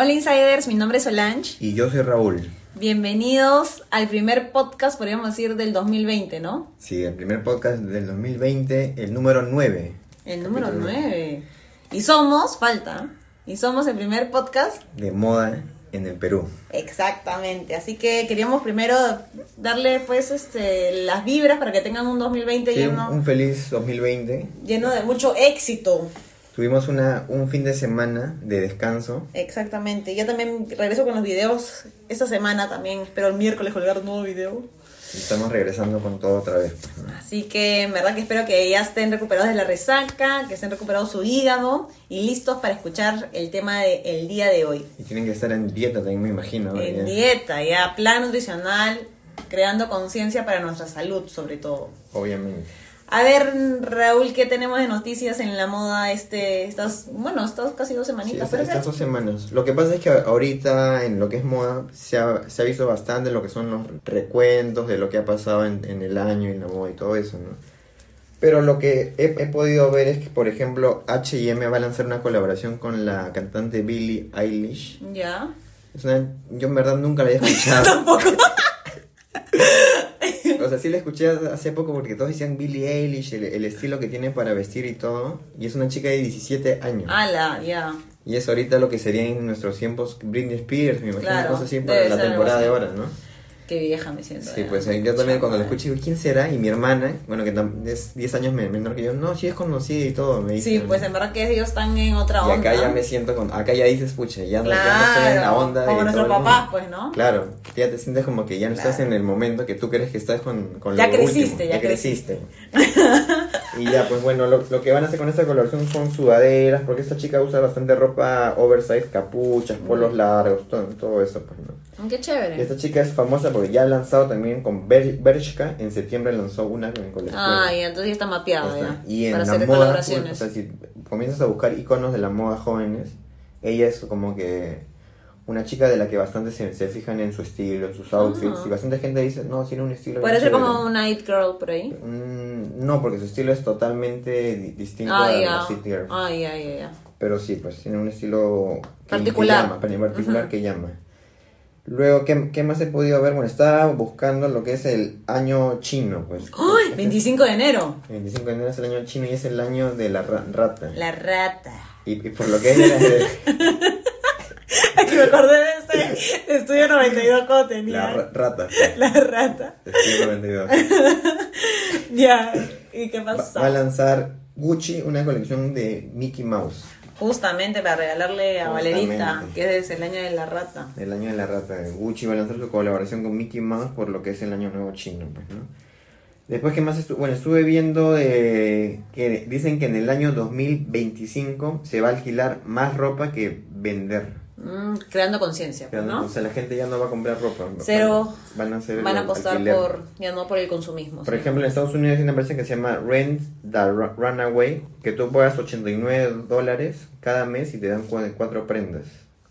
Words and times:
Hola 0.00 0.12
Insiders, 0.12 0.68
mi 0.68 0.76
nombre 0.76 0.98
es 0.98 1.04
Solange. 1.04 1.56
Y 1.58 1.74
yo 1.74 1.90
soy 1.90 2.02
Raúl. 2.02 2.48
Bienvenidos 2.76 3.82
al 3.90 4.06
primer 4.06 4.52
podcast, 4.52 4.96
podríamos 4.96 5.26
decir, 5.26 5.56
del 5.56 5.72
2020, 5.72 6.38
¿no? 6.38 6.70
Sí, 6.78 7.02
el 7.02 7.14
primer 7.14 7.42
podcast 7.42 7.78
del 7.80 8.06
2020, 8.06 8.94
el 8.96 9.12
número 9.12 9.42
9. 9.42 9.92
El 10.24 10.44
número 10.44 10.70
9. 10.70 11.42
Y 11.90 12.00
somos, 12.02 12.58
falta, 12.58 13.10
y 13.44 13.56
somos 13.56 13.88
el 13.88 13.96
primer 13.96 14.30
podcast 14.30 14.84
de 14.96 15.10
moda 15.10 15.64
en 15.90 16.06
el 16.06 16.14
Perú. 16.14 16.48
Exactamente, 16.70 17.74
así 17.74 17.96
que 17.96 18.26
queríamos 18.28 18.62
primero 18.62 18.94
darle 19.56 19.98
pues 19.98 20.30
este 20.30 20.92
las 21.06 21.24
vibras 21.24 21.58
para 21.58 21.72
que 21.72 21.80
tengan 21.80 22.06
un 22.06 22.20
2020 22.20 22.72
Sí, 22.72 22.78
lleno, 22.78 23.10
un 23.10 23.24
feliz 23.24 23.68
2020. 23.70 24.46
lleno 24.64 24.90
de 24.90 25.02
mucho 25.02 25.34
éxito. 25.34 26.08
Tuvimos 26.58 26.88
una, 26.88 27.24
un 27.28 27.48
fin 27.48 27.62
de 27.62 27.72
semana 27.72 28.36
de 28.42 28.58
descanso. 28.60 29.24
Exactamente, 29.32 30.16
ya 30.16 30.26
también 30.26 30.68
regreso 30.68 31.04
con 31.04 31.14
los 31.14 31.22
videos 31.22 31.84
esta 32.08 32.26
semana 32.26 32.68
también, 32.68 32.98
espero 33.02 33.28
el 33.28 33.34
miércoles 33.34 33.72
colgar 33.72 33.98
un 33.98 34.06
nuevo 34.06 34.22
video. 34.24 34.64
Estamos 35.14 35.52
regresando 35.52 36.00
con 36.00 36.18
todo 36.18 36.40
otra 36.40 36.58
vez. 36.58 36.72
Así 37.16 37.44
que 37.44 37.82
en 37.82 37.92
verdad 37.92 38.16
que 38.16 38.22
espero 38.22 38.44
que 38.44 38.68
ya 38.68 38.80
estén 38.80 39.12
recuperados 39.12 39.50
de 39.50 39.54
la 39.54 39.62
resaca, 39.62 40.46
que 40.48 40.54
estén 40.54 40.72
recuperados 40.72 41.12
su 41.12 41.22
hígado 41.22 41.90
y 42.08 42.26
listos 42.26 42.58
para 42.58 42.74
escuchar 42.74 43.28
el 43.34 43.52
tema 43.52 43.82
del 43.82 44.26
día 44.26 44.50
de 44.50 44.64
hoy. 44.64 44.84
Y 44.98 45.04
tienen 45.04 45.26
que 45.26 45.30
estar 45.30 45.52
en 45.52 45.72
dieta 45.72 46.00
también, 46.00 46.22
me 46.22 46.30
imagino. 46.30 46.76
En 46.80 46.96
ya. 46.96 47.02
dieta, 47.04 47.62
ya, 47.62 47.94
plan 47.94 48.22
nutricional, 48.22 48.98
creando 49.48 49.88
conciencia 49.88 50.44
para 50.44 50.58
nuestra 50.58 50.88
salud 50.88 51.28
sobre 51.28 51.56
todo. 51.56 51.90
Obviamente. 52.12 52.87
A 53.10 53.22
ver, 53.22 53.80
Raúl, 53.80 54.34
¿qué 54.34 54.44
tenemos 54.44 54.78
de 54.78 54.86
noticias 54.86 55.40
en 55.40 55.56
la 55.56 55.66
moda 55.66 56.12
este, 56.12 56.64
estas, 56.66 57.06
bueno, 57.10 57.42
estas 57.42 57.72
casi 57.72 57.94
dos 57.94 58.06
Sí, 58.06 58.12
semanitas? 58.12 58.48
pero 58.50 58.62
estas 58.62 58.84
dos 58.84 58.96
semanas. 58.96 59.50
Lo 59.50 59.64
que 59.64 59.72
pasa 59.72 59.94
es 59.94 60.00
que 60.02 60.10
ahorita 60.10 61.04
en 61.06 61.18
lo 61.18 61.30
que 61.30 61.38
es 61.38 61.44
moda 61.44 61.86
se 61.92 62.18
ha, 62.18 62.42
se 62.50 62.60
ha 62.60 62.64
visto 62.66 62.86
bastante 62.86 63.30
lo 63.30 63.40
que 63.42 63.48
son 63.48 63.70
los 63.70 63.80
recuentos 64.04 64.88
de 64.88 64.98
lo 64.98 65.08
que 65.08 65.16
ha 65.16 65.24
pasado 65.24 65.64
en, 65.64 65.86
en 65.86 66.02
el 66.02 66.18
año 66.18 66.50
en 66.50 66.60
la 66.60 66.66
moda 66.68 66.90
y 66.90 66.94
todo 66.94 67.16
eso, 67.16 67.38
¿no? 67.38 67.56
Pero 68.40 68.60
lo 68.60 68.78
que 68.78 69.14
he, 69.16 69.34
he 69.42 69.46
podido 69.46 69.90
ver 69.90 70.06
es 70.08 70.18
que, 70.18 70.28
por 70.30 70.46
ejemplo, 70.46 71.02
H&M 71.08 71.66
va 71.66 71.78
a 71.78 71.80
lanzar 71.80 72.04
una 72.06 72.20
colaboración 72.22 72.76
con 72.76 73.06
la 73.06 73.32
cantante 73.32 73.80
Billie 73.80 74.30
Eilish. 74.36 75.00
Ya. 75.14 75.48
Es 75.94 76.04
una- 76.04 76.28
yo 76.50 76.68
en 76.68 76.74
verdad 76.74 76.96
nunca 76.98 77.24
la 77.24 77.30
había 77.30 77.40
escuchado. 77.48 77.84
Tampoco. 77.84 78.20
o 80.68 80.70
sea, 80.70 80.78
sí 80.78 80.88
la 80.88 80.98
escuché 80.98 81.28
hace 81.28 81.72
poco 81.72 81.92
porque 81.92 82.14
todos 82.14 82.30
decían 82.30 82.56
Billie 82.56 82.86
Eilish, 82.90 83.34
el, 83.34 83.44
el 83.44 83.64
estilo 83.64 83.98
que 83.98 84.06
tiene 84.06 84.30
para 84.30 84.52
vestir 84.54 84.86
y 84.86 84.92
todo. 84.92 85.40
Y 85.58 85.66
es 85.66 85.74
una 85.74 85.88
chica 85.88 86.08
de 86.08 86.18
17 86.18 86.80
años. 86.82 87.04
Ala, 87.08 87.60
ya. 87.62 87.94
Y 88.24 88.36
es 88.36 88.48
ahorita 88.48 88.78
lo 88.78 88.88
que 88.88 88.98
sería 88.98 89.22
en 89.24 89.46
nuestros 89.46 89.78
tiempos 89.78 90.18
Britney 90.22 90.56
Spears, 90.56 91.00
me 91.00 91.08
imagino, 91.08 91.30
Claro, 91.30 91.50
cosas 91.50 91.64
así 91.66 91.80
para 91.80 92.08
la 92.08 92.20
temporada 92.20 92.56
así. 92.56 92.64
de 92.64 92.68
ahora, 92.70 92.92
¿no? 92.94 93.04
Qué 93.68 93.78
vieja 93.80 94.12
me 94.12 94.22
siento. 94.24 94.50
Sí, 94.54 94.62
ya. 94.62 94.68
pues 94.70 94.86
eh, 94.86 95.02
yo 95.04 95.14
también 95.14 95.38
cuando 95.40 95.58
Chama. 95.58 95.66
escuché 95.68 95.90
digo, 95.90 96.00
¿quién 96.02 96.16
será? 96.16 96.50
Y 96.50 96.56
mi 96.56 96.68
hermana, 96.68 97.12
bueno, 97.26 97.44
que 97.44 97.54
es 97.92 98.14
10 98.14 98.34
años 98.34 98.54
me- 98.54 98.68
menor 98.70 98.94
que 98.96 99.02
yo, 99.02 99.12
no, 99.12 99.34
sí 99.36 99.46
es 99.46 99.52
conocida 99.52 100.06
y 100.06 100.12
todo, 100.12 100.40
me 100.40 100.54
dice. 100.54 100.70
Sí, 100.70 100.84
pues 100.88 101.02
en 101.02 101.12
verdad 101.12 101.32
que 101.32 101.50
ellos 101.52 101.68
están 101.68 101.96
en 101.98 102.14
otra 102.16 102.38
Y 102.40 102.50
onda. 102.50 102.54
acá 102.70 102.74
ya 102.80 102.88
me 102.88 103.02
siento 103.02 103.36
con, 103.36 103.52
acá 103.52 103.74
ya 103.74 103.84
dices, 103.84 104.12
pucha, 104.14 104.42
ya 104.42 104.62
no, 104.62 104.70
ya 104.70 104.98
no 104.98 105.04
estoy 105.04 105.22
en 105.26 105.34
la 105.36 105.40
Claro, 105.42 105.58
onda 105.58 105.84
como 105.86 106.02
nuestros 106.02 106.28
papás, 106.28 106.68
pues, 106.70 106.88
¿no? 106.90 107.12
Claro, 107.12 107.48
ya 107.76 107.90
te 107.90 107.98
sientes 107.98 108.24
como 108.24 108.46
que 108.46 108.58
ya 108.58 108.68
no 108.70 108.74
estás 108.74 108.96
Claro. 108.96 109.10
en 109.10 109.16
el 109.16 109.22
momento 109.22 109.66
que 109.66 109.74
tú 109.74 109.90
crees 109.90 110.10
que 110.12 110.16
estás 110.18 110.40
con, 110.40 110.78
con 110.80 110.96
Ya 110.96 111.06
lo 111.06 111.12
creciste, 111.12 111.64
último, 111.64 111.70
ya 111.70 111.80
creciste. 111.80 112.38
y 113.78 113.84
ya, 113.84 114.08
pues 114.08 114.22
bueno, 114.22 114.46
lo, 114.46 114.64
lo 114.70 114.80
que 114.82 114.92
van 114.92 115.04
a 115.04 115.08
hacer 115.08 115.18
con 115.18 115.28
esta 115.28 115.44
colaboración 115.44 115.86
son 115.88 116.10
sudaderas, 116.10 116.82
porque 116.86 117.02
esta 117.02 117.16
chica 117.18 117.40
usa 117.42 117.60
bastante 117.60 117.94
ropa 117.94 118.54
oversize, 118.56 119.08
capuchas, 119.12 119.76
polos 119.78 120.14
largos, 120.14 120.66
todo, 120.68 120.84
todo 120.98 121.22
eso, 121.22 121.42
pues, 121.42 121.60
¿no? 121.60 121.87
Mm, 122.02 122.08
Qué 122.08 122.20
chévere. 122.20 122.56
Y 122.56 122.60
esta 122.60 122.76
chica 122.76 123.00
es 123.00 123.12
famosa 123.12 123.50
porque 123.52 123.70
ya 123.70 123.82
ha 123.82 123.86
lanzado 123.86 124.26
también 124.26 124.62
con 124.62 124.88
Ber- 124.88 125.18
Bershka, 125.18 125.74
en 125.78 125.90
septiembre 125.90 126.32
lanzó 126.32 126.66
una 126.66 126.88
en 126.88 127.10
colección. 127.12 127.40
Ah, 127.42 127.70
ya, 127.72 127.88
entonces 127.88 128.06
ya 128.06 128.12
está 128.12 128.26
mapeado 128.26 128.74
Ya 128.76 128.80
ya. 128.82 128.88
está. 128.88 129.02
Y 129.08 129.26
en 129.26 129.32
para 129.32 129.44
la 129.44 129.52
hacer 129.52 129.66
moda, 129.66 129.78
colaboraciones. 129.78 130.32
o 130.32 130.34
sea, 130.34 130.48
si 130.48 130.70
comienzas 131.08 131.40
a 131.40 131.46
buscar 131.46 131.76
iconos 131.78 132.12
de 132.12 132.18
la 132.18 132.28
moda 132.28 132.56
jóvenes, 132.56 133.10
ella 133.62 133.86
es 133.88 134.00
como 134.00 134.36
que 134.36 134.86
una 135.46 135.64
chica 135.64 135.88
de 135.88 135.96
la 135.96 136.08
que 136.08 136.18
bastante 136.18 136.50
se, 136.52 136.74
se 136.74 136.88
fijan 136.88 137.20
en 137.20 137.32
su 137.32 137.40
estilo, 137.42 137.88
en 137.88 137.94
sus 137.94 138.12
outfits, 138.12 138.58
Ah. 138.58 138.62
y 138.66 138.68
bastante 138.68 138.98
gente 138.98 139.20
dice, 139.22 139.44
no, 139.44 139.64
tiene 139.64 139.82
un 139.82 139.90
estilo... 139.92 140.20
Puede 140.20 140.38
ser 140.40 140.50
chévere". 140.50 140.62
como 140.62 140.84
una 140.84 141.08
It 141.08 141.24
Girl 141.24 141.56
por 141.58 141.70
ahí. 141.70 141.88
Mm, 141.90 142.84
no, 142.84 143.00
porque 143.00 143.18
su 143.18 143.24
estilo 143.24 143.50
es 143.52 143.64
totalmente 143.64 144.56
di- 144.56 144.72
distinto 144.72 145.14
Ah, 145.14 145.26
a 145.28 145.32
ya. 145.40 145.56
la 145.56 145.66
City 145.66 145.88
Girl. 145.88 146.06
Ah, 146.10 146.28
ya, 146.30 146.54
ya, 146.56 146.76
ya. 146.76 146.92
Pero 147.18 147.38
sí, 147.38 147.56
pues 147.56 147.82
tiene 147.82 147.96
un 147.98 148.08
estilo 148.08 148.80
que- 148.82 149.08
Particular. 149.08 149.80
que 149.80 149.88
llama, 149.88 150.06
particular 150.06 150.42
Ujú. 150.42 150.50
que 150.50 150.60
llama. 150.60 150.92
Luego, 151.90 152.24
¿qué, 152.26 152.50
¿qué 152.52 152.62
más 152.62 152.80
he 152.82 152.86
podido 152.86 153.22
ver? 153.22 153.32
Bueno, 153.32 153.46
estaba 153.46 153.86
buscando 153.86 154.46
lo 154.48 154.62
que 154.62 154.74
es 154.74 154.84
el 154.84 155.20
año 155.26 155.80
chino, 155.80 156.26
pues. 156.28 156.44
¡Ay! 156.56 156.84
Este 156.90 156.96
25 156.96 157.44
de 157.44 157.50
enero. 157.52 157.96
es- 158.04 158.08
25 158.10 158.44
de 158.46 158.52
enero 158.52 158.68
es 158.70 158.78
el 158.78 158.84
año 158.84 159.04
chino 159.06 159.24
y 159.26 159.30
es 159.30 159.44
el 159.46 159.58
año 159.58 159.92
de 159.94 160.08
la 160.10 160.22
ra- 160.22 160.44
rata. 160.52 160.90
La 160.94 161.12
rata. 161.12 161.72
Y, 162.04 162.12
y 162.26 162.30
por 162.30 162.46
lo 162.48 162.60
que 162.60 162.70
es 162.72 162.76
que 165.08 165.16
me 165.16 165.22
acordé 165.22 165.56
de 165.56 165.70
este 165.80 165.98
de 166.52 166.58
Estudio 166.58 166.88
92 166.88 167.42
cuando 167.46 167.68
tenía. 167.68 168.00
la 168.00 168.12
ra- 168.14 168.30
rata. 168.32 168.68
La 168.96 169.10
rata. 169.10 169.74
Estudio 169.84 170.26
92. 170.26 170.70
Ya. 172.12 172.52
¿Y 172.92 173.10
qué 173.10 173.20
Va, 173.20 173.36
pasa? 173.36 173.60
va 173.60 173.66
a 173.66 173.70
lanzar 173.70 174.30
Gucci 174.56 175.02
una 175.02 175.24
colección 175.24 175.72
de 175.74 176.10
Mickey 176.14 176.44
Mouse. 176.44 176.84
Justamente 177.18 177.80
para 177.80 177.96
regalarle 177.96 178.60
a 178.60 178.70
Justamente. 178.70 179.06
Valerita, 179.18 179.44
que 179.54 179.78
es 179.78 179.90
el 179.90 180.02
año 180.02 180.22
de 180.22 180.30
la 180.30 180.46
rata. 180.46 180.88
El 180.96 181.12
año 181.12 181.30
de 181.30 181.36
la 181.36 181.46
rata. 181.46 181.76
Gucci 181.96 182.26
va 182.26 182.34
a 182.34 182.36
lanzar 182.36 182.58
su 182.58 182.70
colaboración 182.70 183.22
con 183.22 183.36
Mickey 183.36 183.60
Mouse 183.60 183.90
por 183.90 184.08
lo 184.08 184.22
que 184.22 184.30
es 184.30 184.42
el 184.42 184.52
año 184.52 184.70
nuevo 184.70 184.92
chino, 184.92 185.26
pues, 185.34 185.48
¿no? 185.50 185.66
Después, 186.48 186.72
¿qué 186.72 186.80
más 186.80 186.98
estuve? 186.98 187.18
Bueno, 187.18 187.34
estuve 187.34 187.62
viendo 187.62 188.12
de 188.12 189.00
que 189.12 189.46
dicen 189.48 189.78
que 189.78 189.84
en 189.84 189.96
el 189.96 190.08
año 190.08 190.32
2025 190.32 191.82
se 191.84 192.00
va 192.00 192.08
a 192.08 192.16
alquilar 192.16 192.60
más 192.64 192.96
ropa 192.96 193.32
que 193.32 193.60
vender. 193.70 194.47
Mm, 194.60 194.96
creando 195.08 195.38
conciencia, 195.38 195.88
pues, 195.88 196.02
¿no? 196.02 196.24
O 196.24 196.28
sea, 196.28 196.42
la 196.42 196.50
gente 196.50 196.74
ya 196.76 196.86
no 196.88 196.98
va 196.98 197.06
a 197.06 197.10
comprar 197.10 197.40
ropa. 197.40 197.64
Cero. 197.78 198.34
Van 198.56 198.72
a 198.72 198.78
hacer 198.78 199.02
Van 199.04 199.16
a 199.16 199.20
apostar 199.20 199.52
alquiler. 199.52 199.76
por, 199.76 200.02
ya 200.18 200.32
no 200.32 200.48
por 200.48 200.58
el 200.58 200.68
consumismo. 200.68 201.22
Por 201.22 201.32
sí. 201.34 201.40
ejemplo, 201.40 201.62
en 201.62 201.68
Estados 201.68 201.94
Unidos 201.94 202.16
hay 202.16 202.22
una 202.24 202.32
empresa 202.32 202.56
que 202.56 202.64
se 202.64 202.74
llama 202.74 202.96
Rent 202.96 203.40
the 203.62 203.78
Ru- 203.78 204.16
Runaway, 204.16 204.84
que 205.04 205.12
tú 205.12 205.30
pagas 205.30 205.56
89 205.58 206.44
dólares 206.48 207.06
cada 207.20 207.44
mes 207.44 207.72
y 207.74 207.78
te 207.78 207.88
dan 207.88 208.02
cu- 208.02 208.18
cuatro 208.36 208.66
prendas. 208.66 209.04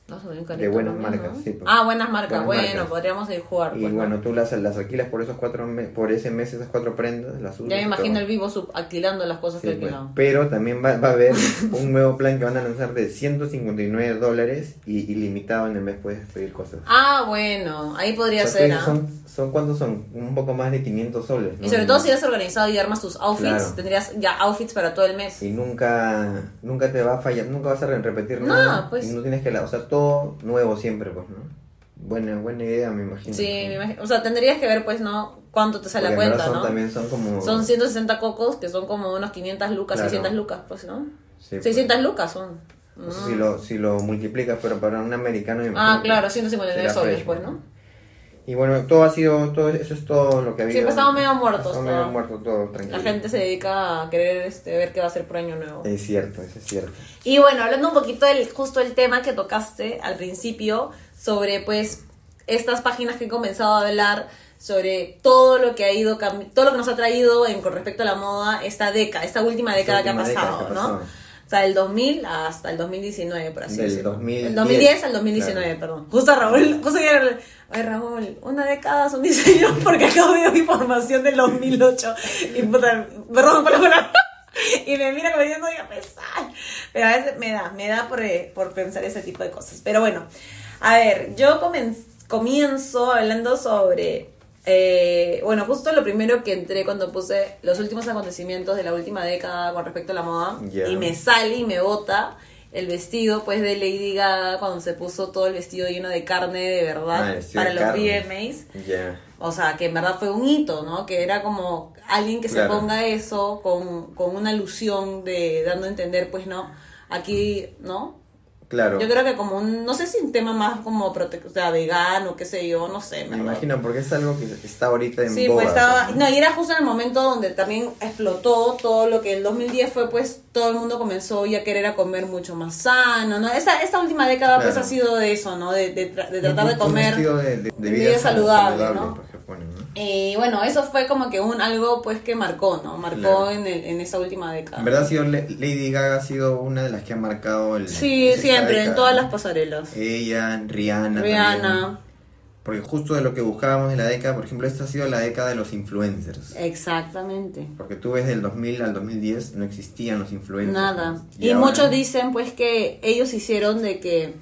No, 0.10 0.18
de 0.56 0.68
buenas 0.70 0.96
marcas, 0.96 1.34
¿no? 1.34 1.44
sí, 1.44 1.50
pues. 1.52 1.64
Ah, 1.66 1.84
buenas 1.84 2.10
marcas. 2.10 2.46
Buenas 2.46 2.64
bueno, 2.64 2.80
marcas. 2.80 2.90
podríamos 2.90 3.30
ir 3.30 3.42
jugar. 3.42 3.74
Y 3.76 3.82
pues, 3.82 3.92
¿no? 3.92 3.98
bueno, 4.00 4.20
tú 4.22 4.34
las, 4.34 4.54
las 4.54 4.78
alquilas 4.78 5.10
por 5.10 5.22
esos 5.22 5.36
cuatro 5.36 5.68
me- 5.68 5.84
por 5.84 6.14
ese 6.14 6.32
mes 6.32 6.54
esas 6.54 6.70
cuatro 6.70 6.96
prendas, 6.96 7.42
las. 7.42 7.58
Ya 7.58 7.76
me 7.76 7.82
imagino 7.82 8.18
el 8.20 8.26
vivo 8.26 8.50
sub 8.50 8.70
alquilando 8.74 9.26
las 9.26 9.40
cosas 9.40 9.60
Sí, 9.60 9.68
que 9.68 9.76
pues. 9.76 9.94
Pero 10.16 10.48
también 10.48 10.82
va, 10.84 10.96
va 10.98 11.10
a 11.10 11.12
haber 11.12 11.34
un 11.74 11.92
nuevo 11.92 12.16
plan 12.16 12.40
que 12.40 12.46
van 12.46 12.56
a 12.56 12.64
lanzar 12.64 12.94
de 12.94 13.10
159 13.10 14.14
dólares 14.20 14.76
y 14.86 15.12
ilimitado 15.12 15.68
en 15.68 15.76
el 15.76 15.82
mes 15.84 15.98
puedes 16.02 16.26
pedir 16.30 16.54
cosas. 16.54 16.80
Ah, 16.88 17.26
bueno, 17.28 17.98
ahí 17.98 18.14
podría 18.14 18.46
O 18.46 18.48
sea, 18.48 18.62
ser, 18.62 18.72
¿ah? 18.72 18.82
son, 18.86 19.10
son 19.26 19.52
cuántos 19.52 19.78
son? 19.78 20.06
Un 20.14 20.34
poco 20.34 20.54
más 20.54 20.72
de 20.72 20.84
500 20.84 21.26
soles. 21.28 21.60
¿no? 21.60 21.66
Y 21.66 21.70
sobre 21.70 21.86
todo 21.86 22.00
si 22.00 22.10
eres 22.10 22.24
organizado 22.24 22.70
y 22.70 22.78
armas 22.78 23.02
tus 23.02 23.18
outfits, 23.18 23.50
Claro. 23.50 23.74
tendrías 23.76 24.14
ya 24.20 24.38
outfits 24.40 24.72
para 24.74 24.94
todo 24.94 25.06
el 25.06 25.18
mes. 25.18 25.44
y 25.44 25.50
nunca 25.52 26.44
nunca 26.62 26.94
te 26.94 27.02
va 27.02 27.16
a 27.16 27.18
fallar, 27.22 27.48
nunca 27.48 27.70
vas 27.72 27.84
a 27.84 27.88
re- 27.88 28.02
repetir 28.02 28.40
No, 28.40 28.48
nada. 28.56 28.90
pues. 28.90 29.06
Y 29.06 29.12
no 29.14 29.22
tienes 29.22 29.42
que, 29.44 29.52
la- 29.52 29.64
o 29.64 29.68
sea, 29.68 29.88
todo 29.88 29.97
nuevo 30.44 30.78
siempre, 30.78 31.12
pues, 31.12 31.28
¿no? 31.30 31.38
Buena 31.96 32.40
buena 32.40 32.64
idea, 32.64 32.92
me 32.92 33.04
imagino. 33.04 33.34
Sí, 33.34 33.44
me 33.68 33.76
imagino. 33.76 34.04
O 34.04 34.08
sea, 34.08 34.22
tendrías 34.22 34.60
que 34.60 34.68
ver, 34.68 34.86
pues, 34.86 35.02
¿no? 35.02 35.40
Cuánto 35.52 35.82
te 35.82 35.90
sale 35.90 36.08
Porque 36.10 36.18
la 36.20 36.24
en 36.26 36.30
cuenta, 36.32 36.46
son, 36.46 36.56
¿no? 36.56 36.62
también 36.64 36.92
son 36.92 37.10
como 37.10 37.42
Son 37.42 37.66
160 37.66 38.20
cocos, 38.20 38.58
que 38.58 38.70
son 38.70 38.86
como 38.86 39.14
unos 39.14 39.32
500 39.32 39.72
lucas, 39.72 39.96
Claro. 39.98 40.10
600 40.10 40.34
lucas, 40.34 40.60
pues, 40.68 40.86
¿no? 40.86 41.08
Sí, 41.40 41.56
pues. 41.56 41.64
600 41.64 42.02
lucas 42.02 42.32
son. 42.32 42.60
No 42.96 43.12
si 43.12 43.36
lo, 43.36 43.60
si 43.60 43.78
lo 43.78 44.00
multiplicas, 44.00 44.58
pero 44.62 44.80
para 44.80 45.02
un 45.02 45.14
americano. 45.14 45.64
me 45.64 45.72
Ah, 45.76 46.00
claro, 46.04 46.30
159 46.30 46.82
será 46.82 46.94
soles, 46.94 47.16
fresh, 47.16 47.26
pues, 47.26 47.42
¿no? 47.42 47.60
Y 48.48 48.56
bueno, 48.56 48.82
todo 48.88 49.04
ha 49.04 49.10
sido, 49.12 49.52
todo 49.52 49.68
eso 49.70 49.94
es 49.94 50.06
todo 50.06 50.42
lo 50.42 50.56
que 50.56 50.64
había. 50.64 50.74
Sí, 50.74 50.80
pues, 50.82 50.94
estamos 50.94 51.14
medio 51.14 51.36
muertos, 51.36 51.66
Estamos 51.68 51.84
medio 51.84 52.08
muertos 52.08 52.44
todo, 52.44 52.70
tranquilo. 52.70 52.98
La 52.98 53.04
gente 53.04 53.28
se 53.28 53.38
dedica 53.40 54.04
a 54.04 54.10
querer 54.10 54.38
este, 54.48 54.76
ver 54.78 54.94
qué 54.94 55.02
va 55.02 55.08
a 55.08 55.10
hacer 55.10 55.26
por 55.26 55.36
año 55.36 55.58
nuevo. 55.58 55.84
Es 55.84 56.02
cierto, 56.06 56.42
eso 56.42 56.58
es 56.58 56.66
cierto. 56.66 56.94
Y 57.26 57.40
bueno, 57.40 57.62
hablando 57.64 57.90
un 57.90 57.94
poquito 57.94 58.26
del 58.26 58.50
justo 58.50 58.80
el 58.80 58.94
tema 58.94 59.22
que 59.22 59.34
tocaste 59.34 60.00
al 60.02 60.16
principio 60.16 60.92
sobre 61.20 61.60
pues 61.60 62.06
estas 62.48 62.80
páginas 62.80 63.18
que 63.18 63.26
he 63.26 63.28
comenzado 63.28 63.74
a 63.74 63.86
hablar 63.86 64.30
sobre 64.58 65.20
todo 65.22 65.60
lo 65.60 65.76
que 65.76 65.84
ha 65.84 65.92
ido 65.92 66.18
cambi- 66.18 66.50
todo 66.54 66.66
lo 66.66 66.72
que 66.72 66.78
nos 66.78 66.88
ha 66.88 66.96
traído 66.96 67.46
en 67.46 67.62
con 67.62 67.74
respecto 67.74 68.04
a 68.04 68.06
la 68.06 68.16
moda 68.16 68.64
esta 68.64 68.94
década, 68.94 69.26
esta 69.26 69.42
última 69.44 69.76
década 69.76 70.02
que 70.04 70.10
ha 70.10 70.14
década 70.14 70.34
pasado, 70.52 70.68
que 70.68 70.72
ha 70.72 70.74
¿no? 70.74 71.00
O 71.48 71.50
sea, 71.50 71.62
del 71.62 71.74
2000 71.74 72.26
hasta 72.26 72.72
el 72.72 72.78
2019, 72.78 73.52
por 73.52 73.64
así 73.64 73.78
Del 73.78 73.90
decirlo. 73.90 74.12
2010, 74.12 74.48
el 74.48 74.56
2010 74.56 75.04
al 75.06 75.14
2019, 75.14 75.62
claro. 75.62 75.80
perdón. 75.80 76.08
Justo 76.12 76.36
Raúl, 76.36 76.82
justo 76.84 77.00
ayer, 77.00 77.40
Ay, 77.70 77.84
Raúl, 77.84 78.38
una 78.42 78.66
década 78.66 79.10
son 79.10 79.22
10 79.22 79.48
años 79.48 79.72
porque 79.84 80.08
acabo 80.08 80.34
de 80.34 80.42
ver 80.42 80.58
información 80.58 81.24
del 81.24 81.38
2008. 81.38 82.16
Y 82.54 82.64
puta, 82.64 83.08
perdón 83.34 83.64
la 83.64 83.72
palabra. 83.72 84.12
Y 84.88 84.98
me 84.98 85.12
mira 85.12 85.32
como 85.32 85.44
diciendo, 85.44 85.68
voy 85.68 85.78
a 85.78 85.88
pesar. 85.88 86.52
Pero 86.92 87.06
a 87.06 87.16
veces 87.16 87.38
me 87.38 87.52
da, 87.52 87.70
me 87.78 87.88
da 87.88 88.10
por, 88.10 88.22
eh, 88.24 88.52
por 88.56 88.74
pensar 88.74 89.04
ese 89.04 89.22
tipo 89.22 89.44
de 89.44 89.52
cosas. 89.52 89.82
Pero 89.84 90.00
bueno, 90.00 90.26
a 90.80 90.98
ver, 90.98 91.36
yo 91.36 91.62
comienzo 92.28 93.12
hablando 93.12 93.56
sobre... 93.56 94.32
eh, 94.70 95.40
bueno, 95.46 95.64
justo 95.66 95.94
lo 95.94 96.04
primero 96.04 96.44
que 96.44 96.52
entré 96.52 96.84
cuando 96.84 97.10
puse 97.12 97.56
los 97.62 97.80
últimos 97.80 98.06
acontecimientos 98.08 98.76
de 98.76 98.84
la 98.84 98.94
última 98.94 99.24
década 99.24 99.74
con 99.74 99.86
respecto 99.86 100.12
a 100.12 100.16
la 100.16 100.24
moda 100.24 100.60
Ya. 100.70 100.88
y 100.90 100.98
me 100.98 101.16
sale 101.16 101.56
y 101.56 101.64
me 101.66 101.80
bota 101.80 102.36
el 102.74 102.88
vestido 102.88 103.46
pues 103.46 103.62
de 103.62 103.78
Lady 103.78 104.14
Gaga 104.14 104.60
cuando 104.60 104.82
se 104.82 104.94
puso 104.94 105.30
todo 105.32 105.48
el 105.48 105.54
vestido 105.54 105.88
lleno 105.88 106.10
de 106.10 106.26
carne 106.26 106.60
de 106.70 106.82
Ah, 106.82 106.94
verdad 106.94 107.34
vestido 107.36 107.64
para 107.64 107.74
los. 107.74 107.84
VMAs. 107.96 108.86
Ya. 108.86 109.20
O 109.40 109.52
sea, 109.54 109.78
que 109.78 109.86
en 109.86 109.94
verdad 109.94 110.16
fue 110.20 110.30
un 110.32 110.46
hito, 110.46 110.84
¿no? 110.84 111.06
Que 111.06 111.24
era 111.24 111.42
como 111.44 111.94
alguien 112.10 112.42
que 112.42 112.50
Claro. 112.50 112.74
se 112.74 112.80
ponga 112.80 113.06
eso 113.08 113.62
con, 113.64 114.14
con 114.16 114.36
una 114.36 114.50
alusión 114.50 115.24
de 115.24 115.64
dando 115.64 115.86
a 115.86 115.90
entender, 115.90 116.30
pues, 116.30 116.46
¿no? 116.46 116.70
Aquí, 117.10 117.68
¿no? 117.80 118.20
Claro. 118.68 119.00
Yo 119.00 119.08
creo 119.08 119.24
que 119.24 119.36
como 119.38 119.58
un, 119.58 119.86
no 119.86 119.94
sé 119.94 120.08
si 120.08 120.18
un 120.20 120.34
tema 120.34 120.52
más 120.52 120.82
como 120.82 121.14
prote 121.14 121.42
o 121.46 121.50
sea, 121.50 121.72
vegano, 121.72 122.36
qué 122.36 122.44
sé 122.44 122.68
yo, 122.68 122.90
no 122.90 123.00
sé. 123.00 123.24
Me 123.24 123.30
verdad. 123.38 123.44
imagino, 123.46 123.82
porque 123.82 124.00
es 124.00 124.12
algo 124.12 124.38
que 124.38 124.46
está 124.66 124.88
ahorita 124.88 125.24
en 125.24 125.34
Sí, 125.34 125.48
boga, 125.48 125.64
pues 125.64 125.74
estaba, 125.76 126.04
pues, 126.08 126.18
¿no? 126.18 126.30
y 126.30 126.38
era 126.38 126.52
justo 126.52 126.74
en 126.74 126.80
el 126.80 126.86
momento 126.86 127.22
donde 127.24 127.52
también 127.52 127.92
explotó 128.02 128.78
todo 128.82 129.08
lo 129.08 129.22
que 129.22 129.34
el 129.38 129.44
2010 129.44 129.94
fue, 129.94 130.10
pues 130.10 130.42
todo 130.52 130.70
el 130.70 130.76
mundo 130.76 130.98
comenzó 131.00 131.46
ya 131.46 131.60
a 131.60 131.64
querer 131.64 131.86
a 131.86 131.96
comer 131.96 132.26
mucho 132.26 132.56
más 132.56 132.76
sano, 132.76 133.40
¿no? 133.40 133.48
Esta, 133.48 133.82
esta 133.82 134.00
última 134.00 134.28
década 134.28 134.60
pues 134.60 134.76
ha 134.76 134.84
sido 134.84 135.16
de 135.16 135.32
eso, 135.32 135.56
¿no? 135.56 135.72
De, 135.72 135.94
de 135.94 136.14
tra- 136.14 136.30
de 136.30 136.38
Un- 136.40 136.44
tratar 136.44 136.68
de 136.68 136.78
comer 136.78 137.16
de, 137.16 137.24
de- 137.58 137.74
de 137.78 137.90
vida 137.92 138.10
vida 138.10 138.20
saludable, 138.20 138.84
saludable, 138.86 139.00
¿no? 139.00 139.27
Ponen, 139.48 139.70
¿no? 139.70 139.82
Y 139.96 140.36
bueno, 140.36 140.64
eso 140.64 140.84
fue 140.84 141.08
como 141.08 141.30
que 141.32 141.40
un 141.42 141.60
algo 141.62 142.02
pues 142.04 142.20
que 142.22 142.36
marcó, 142.36 142.82
¿no? 142.84 142.98
Marcó 142.98 143.20
Claro. 143.20 143.50
en, 143.50 143.66
el, 143.66 143.84
en 143.86 144.02
esa 144.02 144.20
última 144.20 144.54
década. 144.54 144.78
En 144.80 144.86
verdad, 144.86 145.04
ha 145.04 145.08
sido 145.08 145.24
Lady 145.24 145.90
Gaga 145.92 146.18
ha 146.18 146.22
sido 146.22 146.62
una 146.62 146.84
de 146.84 146.90
las 146.92 147.02
que 147.04 147.14
ha 147.14 147.16
marcado 147.16 147.78
el. 147.78 147.88
Sí, 147.90 148.32
siempre, 148.38 148.84
en 148.84 148.94
todas 148.94 149.16
las 149.16 149.32
pasarelas. 149.32 149.96
Ella, 149.98 150.62
Rihanna. 150.68 151.22
Rihanna. 151.22 151.62
también. 151.82 152.08
Porque 152.64 152.82
justo 152.82 153.14
de 153.14 153.22
lo 153.22 153.34
que 153.34 153.40
buscábamos 153.40 153.92
de 153.92 153.96
la 153.96 154.04
década, 154.04 154.36
por 154.36 154.44
ejemplo, 154.44 154.68
esta 154.68 154.84
ha 154.84 154.88
sido 154.88 155.08
la 155.08 155.20
década 155.22 155.48
de 155.48 155.56
los 155.56 155.72
influencers. 155.72 156.54
Exactamente. 156.58 157.66
Porque 157.78 157.96
tú 157.96 158.12
ves 158.12 158.28
del 158.28 158.42
2000 158.42 158.82
al 158.82 158.94
2010 158.94 159.56
no 159.56 159.64
existían 159.64 160.20
los 160.20 160.34
influencers. 160.34 160.74
Nada. 160.74 161.22
Y, 161.40 161.50
ahora- 161.52 161.66
muchos 161.66 161.90
dicen 161.90 162.34
pues 162.34 162.52
que 162.52 163.00
ellos 163.04 163.34
hicieron 163.34 163.82
de 163.82 164.02
que 164.02 164.34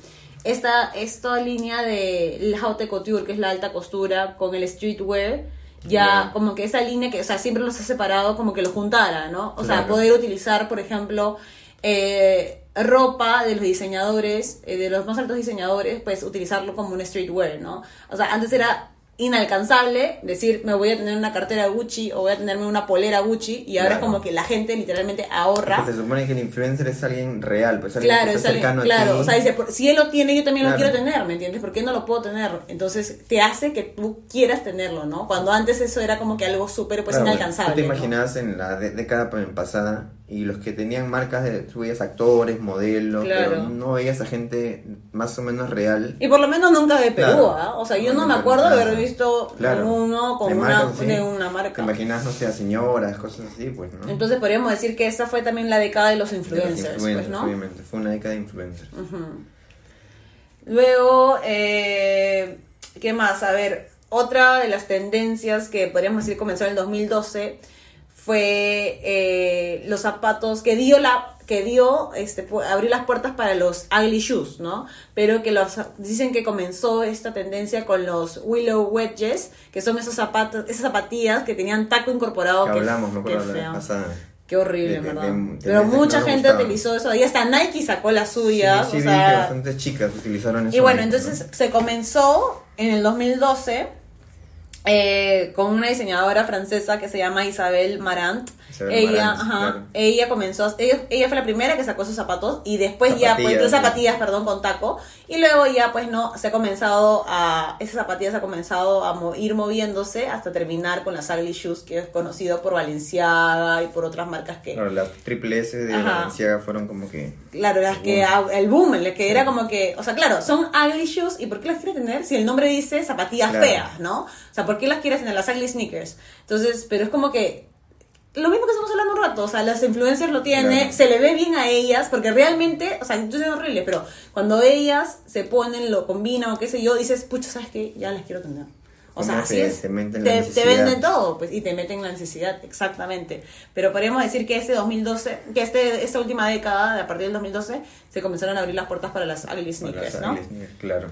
esta, 0.46 0.92
esta 0.96 1.42
línea 1.42 1.82
de 1.82 2.38
la 2.40 2.60
haute 2.60 2.88
couture, 2.88 3.26
que 3.26 3.34
es 3.34 3.40
la 3.40 3.50
alta 3.50 3.74
costura, 3.74 4.38
con 4.38 4.54
el 4.56 4.68
streetwear, 4.68 5.44
ya 5.88 6.30
como 6.34 6.56
que 6.56 6.64
esa 6.64 6.82
línea 6.82 7.12
que, 7.12 7.22
o 7.22 7.24
sea, 7.24 7.38
siempre 7.38 7.64
los 7.64 7.80
ha 7.80 7.84
separado, 7.84 8.38
como 8.38 8.54
que 8.54 8.62
lo 8.62 8.70
juntara, 8.70 9.30
¿no? 9.30 9.54
O 9.58 9.64
sea, 9.64 9.88
poder 9.88 10.14
utilizar, 10.14 10.70
por 10.70 10.80
ejemplo, 10.80 11.38
eh, 11.84 12.64
ropa 12.76 13.44
de 13.44 13.56
los 13.56 13.64
diseñadores, 13.64 14.62
eh, 14.66 14.78
de 14.78 14.90
los 14.90 15.06
más 15.06 15.18
altos 15.18 15.36
diseñadores, 15.36 16.02
pues 16.02 16.24
utilizarlo 16.24 16.76
como 16.76 16.94
un 16.94 17.06
streetwear, 17.06 17.60
¿no? 17.60 17.84
O 18.10 18.18
sea, 18.18 18.34
antes 18.34 18.54
era 18.54 18.92
inalcanzable 19.18 20.20
decir 20.24 20.62
me 20.66 20.74
voy 20.74 20.92
a 20.92 20.98
tener 20.98 21.16
una 21.18 21.32
cartera 21.32 21.68
Gucci 21.68 22.12
o 22.12 22.22
voy 22.22 22.34
a 22.34 22.38
tenerme 22.38 22.66
una 22.66 22.86
polera 22.86 23.20
Gucci 23.22 23.64
y 23.68 23.78
ahora 23.78 23.96
es 23.96 24.00
como 24.02 24.22
que 24.22 24.32
la 24.32 24.44
gente 24.44 24.76
literalmente 24.76 25.28
ahorra 25.32 25.78
Porque 25.78 25.94
se 25.94 25.98
supone 26.00 26.26
que 26.26 26.34
el 26.34 26.40
influencer 26.40 26.88
es 26.88 27.04
alguien 27.04 27.42
real, 27.42 27.80
pues 27.80 27.96
alguien 27.96 28.14
Claro, 28.14 28.32
que 28.32 28.32
es 28.32 28.38
está 28.38 28.50
alguien- 28.50 28.64
cercano 28.64 28.84
claro, 28.84 29.12
a 29.12 29.16
ti. 29.16 29.22
o 29.22 29.24
sea, 29.24 29.36
dice, 29.36 29.54
por- 29.54 29.72
si 29.72 29.90
él 29.90 29.96
lo 29.96 30.10
tiene, 30.10 30.36
yo 30.36 30.44
también 30.44 30.70
lo 30.70 30.76
quiero 30.76 30.92
tener, 30.92 31.24
¿me 31.26 31.34
entiendes? 31.34 31.62
¿Por 31.62 31.72
qué 31.72 31.82
no 31.82 31.94
lo 31.94 32.06
puedo 32.06 32.22
tener? 32.24 32.52
Entonces 32.68 33.20
te 33.28 33.42
hace 33.42 33.72
que 33.74 33.84
tú 33.84 34.24
quieras 34.30 34.64
tenerlo, 34.64 35.06
¿no? 35.06 35.28
Cuando 35.28 35.52
antes 35.52 35.80
eso 35.82 36.02
era 36.02 36.18
como 36.18 36.36
que 36.38 36.46
algo 36.46 36.68
súper 36.68 37.04
pues 37.04 37.18
inalcanzable. 37.18 37.72
Tú 37.74 37.76
te 37.82 37.88
¿no? 37.88 37.94
imaginabas 37.94 38.36
en 38.36 38.58
la 38.58 38.76
década 38.78 39.30
pa- 39.30 39.46
pasada 39.56 40.12
y 40.28 40.44
los 40.44 40.58
que 40.58 40.74
tenían 40.74 41.08
marcas 41.10 41.44
de, 41.44 41.60
tú 41.60 41.82
veías 41.82 42.02
actores, 42.02 42.60
modelos, 42.60 43.26
Claro. 43.26 43.50
pero 43.52 43.64
no 43.70 43.92
veías 43.94 44.20
a 44.22 44.26
gente 44.26 44.84
más 45.12 45.38
o 45.38 45.44
menos 45.44 45.70
real. 45.70 46.16
Y 46.20 46.28
por 46.28 46.40
lo 46.40 46.48
menos 46.48 46.72
nunca 46.72 47.00
de 47.00 47.12
Perú, 47.12 47.28
Claro. 47.34 47.52
¿ah? 47.52 47.76
O 47.78 47.86
sea, 47.86 47.98
yo 48.00 48.12
No, 48.14 48.22
no 48.22 48.28
me 48.30 48.34
acuerdo 48.34 48.68
de 48.70 48.82
haber 48.82 48.96
visto 48.96 49.54
Claro. 49.58 49.84
ninguno 49.84 50.38
con 50.40 50.50
De 50.50 50.56
una, 50.60 50.68
marcas, 50.70 50.98
sí. 51.00 51.06
de 51.06 51.22
una 51.22 51.48
Te 51.50 51.54
marca. 51.54 51.82
imaginas, 51.84 52.26
no 52.26 52.32
sé, 52.32 52.48
a 52.48 52.52
señoras, 52.52 53.18
cosas 53.18 53.46
así, 53.54 53.66
pues, 53.70 53.92
¿no? 53.94 54.10
Entonces 54.10 54.40
podríamos 54.40 54.72
decir 54.72 54.96
que 54.96 55.06
esa 55.06 55.28
fue 55.28 55.44
también 55.44 55.70
la 55.70 55.78
década 55.78 56.10
de 56.10 56.16
los 56.16 56.32
De 56.32 56.38
los 56.38 56.48
influencers, 56.48 56.96
pues, 57.04 57.30
¿no? 57.30 57.44
Obviamente, 57.44 57.84
fue 57.84 58.00
una 58.00 58.10
década 58.10 58.34
de 58.34 58.42
influencers. 58.42 58.90
Luego, 60.66 61.38
eh, 61.44 62.58
¿qué 63.00 63.14
más? 63.14 63.44
A 63.44 63.52
ver, 63.52 63.90
otra 64.10 64.58
de 64.58 64.68
las 64.70 64.88
tendencias 64.88 65.70
que 65.70 65.88
podríamos 65.88 66.26
decir 66.26 66.38
comenzó 66.38 66.64
en 66.64 66.72
el 66.72 66.76
2012 66.76 67.60
fue 68.26 69.00
eh, 69.04 69.84
los 69.88 70.02
zapatos 70.02 70.62
que 70.64 70.76
dio 70.76 71.00
la 71.00 71.32
que 71.46 71.64
dio 71.64 72.12
este 72.16 72.48
abrió 72.68 72.90
las 72.90 73.06
puertas 73.06 73.34
para 73.36 73.54
los 73.54 73.86
ugly 73.96 74.18
shoes, 74.20 74.60
¿no? 74.60 74.88
Pero 75.14 75.44
que 75.44 75.52
los 75.52 75.78
dicen 76.00 76.32
que 76.34 76.44
comenzó 76.44 77.04
esta 77.04 77.36
tendencia 77.36 77.86
con 77.86 78.04
los 78.08 78.42
willow 78.44 78.82
wedges, 78.90 79.52
que 79.72 79.80
son 79.82 80.00
esos 80.00 80.16
zapatos, 80.16 80.66
esas 80.68 80.82
zapatillas 80.82 81.44
que 81.44 81.54
tenían 81.54 81.88
taco 81.88 82.10
incorporado, 82.10 82.66
que 82.66 82.72
que 82.74 82.80
hablamos, 82.80 83.24
vez 83.24 83.64
pasada. 83.74 84.08
Qué 84.48 84.58
horrible, 84.58 84.90
De- 84.90 84.96
en 84.98 85.04
de- 85.04 85.08
verdad. 85.14 85.24
de- 85.32 85.60
Pero 85.64 85.82
que 85.82 85.86
mucha 85.88 86.20
no 86.22 86.26
gente 86.26 86.52
utilizó 86.52 86.96
eso. 86.96 87.14
Y 87.14 87.22
hasta 87.22 87.46
Nike 87.46 87.84
sacó 87.84 88.10
la 88.12 88.26
suya. 88.26 88.84
sí, 88.84 88.90
sí, 88.92 88.98
o 88.98 89.00
vi 89.02 89.04
sea, 89.04 89.30
que 89.30 89.36
bastantes 89.38 89.78
chicas 89.78 90.12
utilizaron 90.18 90.68
eso. 90.68 90.78
y 90.78 90.80
bueno, 90.80 90.98
¿no? 90.98 91.04
entonces 91.04 91.46
se 91.52 91.70
comenzó 91.70 92.64
en 92.78 92.92
el 92.92 93.04
2012 93.04 93.88
eh, 94.86 95.52
con 95.56 95.74
una 95.74 95.88
diseñadora 95.90 96.44
francesa 96.46 97.00
que 97.00 97.10
se 97.10 97.18
llama 97.18 97.46
Isabel 97.46 98.00
Marant. 98.00 98.50
Isabel 98.70 98.94
ella, 98.94 99.12
Marant, 99.34 99.42
ajá, 99.42 99.58
claro. 99.60 99.82
ella 99.94 100.30
comenzó, 100.30 100.76
ella, 100.78 101.00
ella 101.10 101.28
fue 101.28 101.38
la 101.38 101.44
primera 101.44 101.78
que 101.78 101.84
sacó 101.84 102.04
esos 102.04 102.16
zapatos 102.16 102.62
y 102.66 102.78
después 102.78 103.18
ya, 103.18 103.36
pues, 103.36 103.48
Zapatillas, 103.56 103.72
zapatillas, 103.72 104.16
perdón, 104.18 104.46
con 104.46 104.62
taco. 104.62 104.98
Y 105.28 105.38
luego 105.38 105.66
ya, 105.68 105.92
pues, 105.92 106.10
no, 106.10 106.38
se 106.38 106.48
ha 106.48 106.52
comenzado 106.52 107.24
a, 107.28 107.78
esas 107.80 107.96
zapatillas 107.96 108.36
ha 108.36 108.42
comenzado 108.42 109.04
a 109.06 109.14
mo- 109.14 109.36
ir 109.36 109.56
moviéndose 109.56 110.28
hasta 110.28 110.52
terminar 110.52 111.04
con 111.04 111.14
las 111.14 111.30
ugly 111.30 111.54
shoes, 111.54 111.80
que 111.80 112.00
es 112.00 112.08
conocido 112.08 112.62
por 112.62 112.74
Valenciaga 112.74 113.82
y 113.84 113.88
por 113.88 114.06
otras 114.06 114.28
marcas 114.28 114.58
que, 114.58 114.74
Claro, 114.74 114.90
las 114.90 115.10
triple 115.24 115.60
S 115.60 115.78
de 115.78 115.94
Ajá. 115.94 116.12
Valenciaga 116.20 116.60
fueron 116.60 116.88
como 116.88 117.10
que... 117.10 117.34
Claro, 117.52 117.82
las 117.82 118.00
que 118.00 118.26
boom. 118.26 118.50
el 118.52 118.70
boom, 118.70 118.96
el 118.96 119.14
que 119.14 119.26
Sí. 119.26 119.30
era 119.32 119.46
como 119.46 119.68
que, 119.68 119.96
o 119.98 120.04
sea, 120.04 120.14
claro, 120.14 120.42
son 120.42 120.66
ugly 120.66 121.06
shoes 121.06 121.40
y 121.40 121.48
¿por 121.48 121.60
qué 121.62 121.70
las 121.70 121.78
quieres 121.82 121.96
tener 122.04 122.26
si 122.26 122.36
el 122.36 122.46
nombre 122.46 122.68
dice 122.68 123.04
zapatillas 123.04 123.52
feas, 123.54 124.00
¿no? 124.00 124.22
O 124.24 124.28
sea, 124.52 124.66
¿por 124.76 124.82
qué 124.82 124.88
las 124.88 125.00
quieres 125.00 125.20
tener 125.20 125.34
las 125.36 125.48
ugly 125.48 125.68
sneakers? 125.68 126.18
Entonces, 126.42 126.86
pero 126.90 127.04
es 127.06 127.10
como 127.10 127.32
que 127.32 127.68
lo 128.34 128.50
mismo 128.50 128.66
que 128.66 128.72
estamos 128.74 128.92
hablando 128.92 129.14
un 129.14 129.22
rato, 129.24 129.44
o 129.46 129.48
sea, 129.48 129.64
las 129.64 129.82
influencers 129.82 130.32
lo 130.34 130.42
tienen, 130.44 130.78
Claro. 130.80 130.92
se 130.94 131.10
le 131.10 131.20
ve 131.20 131.36
bien 131.36 131.56
a 131.56 131.70
ellas, 131.70 132.08
porque 132.10 132.32
realmente, 132.32 133.00
o 133.02 133.06
sea, 133.06 133.16
entonces 133.16 133.48
es 133.48 133.56
horrible, 133.56 133.82
pero 133.84 134.06
cuando 134.34 134.62
ellas 134.62 135.20
se 135.26 135.46
ponen, 135.46 135.90
lo 135.90 136.06
combinan 136.06 136.52
o 136.52 136.60
qué 136.60 136.68
sé 136.68 136.82
yo, 136.82 136.96
dices, 136.96 137.24
pucha, 137.24 137.50
¿sabes 137.50 137.70
qué? 137.70 137.94
Ya 137.96 138.12
las 138.12 138.24
quiero 138.24 138.42
tener. 138.42 138.66
O 139.18 139.24
sea, 139.24 139.36
¿Cómo 139.36 139.44
así 139.46 139.56
te- 139.56 139.66
es. 139.68 139.80
te 139.82 139.88
te, 139.88 140.20
necesidad? 140.20 140.66
venden 140.66 141.00
todo, 141.00 141.38
pues, 141.38 141.54
y 141.54 141.62
te 141.62 141.74
meten 141.74 142.02
la 142.02 142.12
necesidad, 142.12 142.62
exactamente. 142.66 143.42
Pero 143.74 143.94
podríamos 143.94 144.22
decir 144.22 144.46
que 144.46 144.58
este 144.58 144.74
2012, 144.74 145.40
que 145.54 145.62
este, 145.62 146.04
esta 146.04 146.20
última 146.20 146.50
década, 146.50 147.02
a 147.02 147.08
partir 147.08 147.28
del 147.28 147.34
2012, 147.34 147.82
se 148.10 148.22
comenzaron 148.22 148.58
a 148.58 148.60
abrir 148.60 148.76
las 148.76 148.88
puertas 148.88 149.12
para 149.12 149.26
las 149.26 149.46
ugly 149.46 149.62
Para 149.62 149.72
sneakers, 149.74 150.14
las 150.16 150.22
¿no? 150.22 150.34
ugly 150.34 150.44
sneakers, 150.44 150.74
claro. 150.80 151.08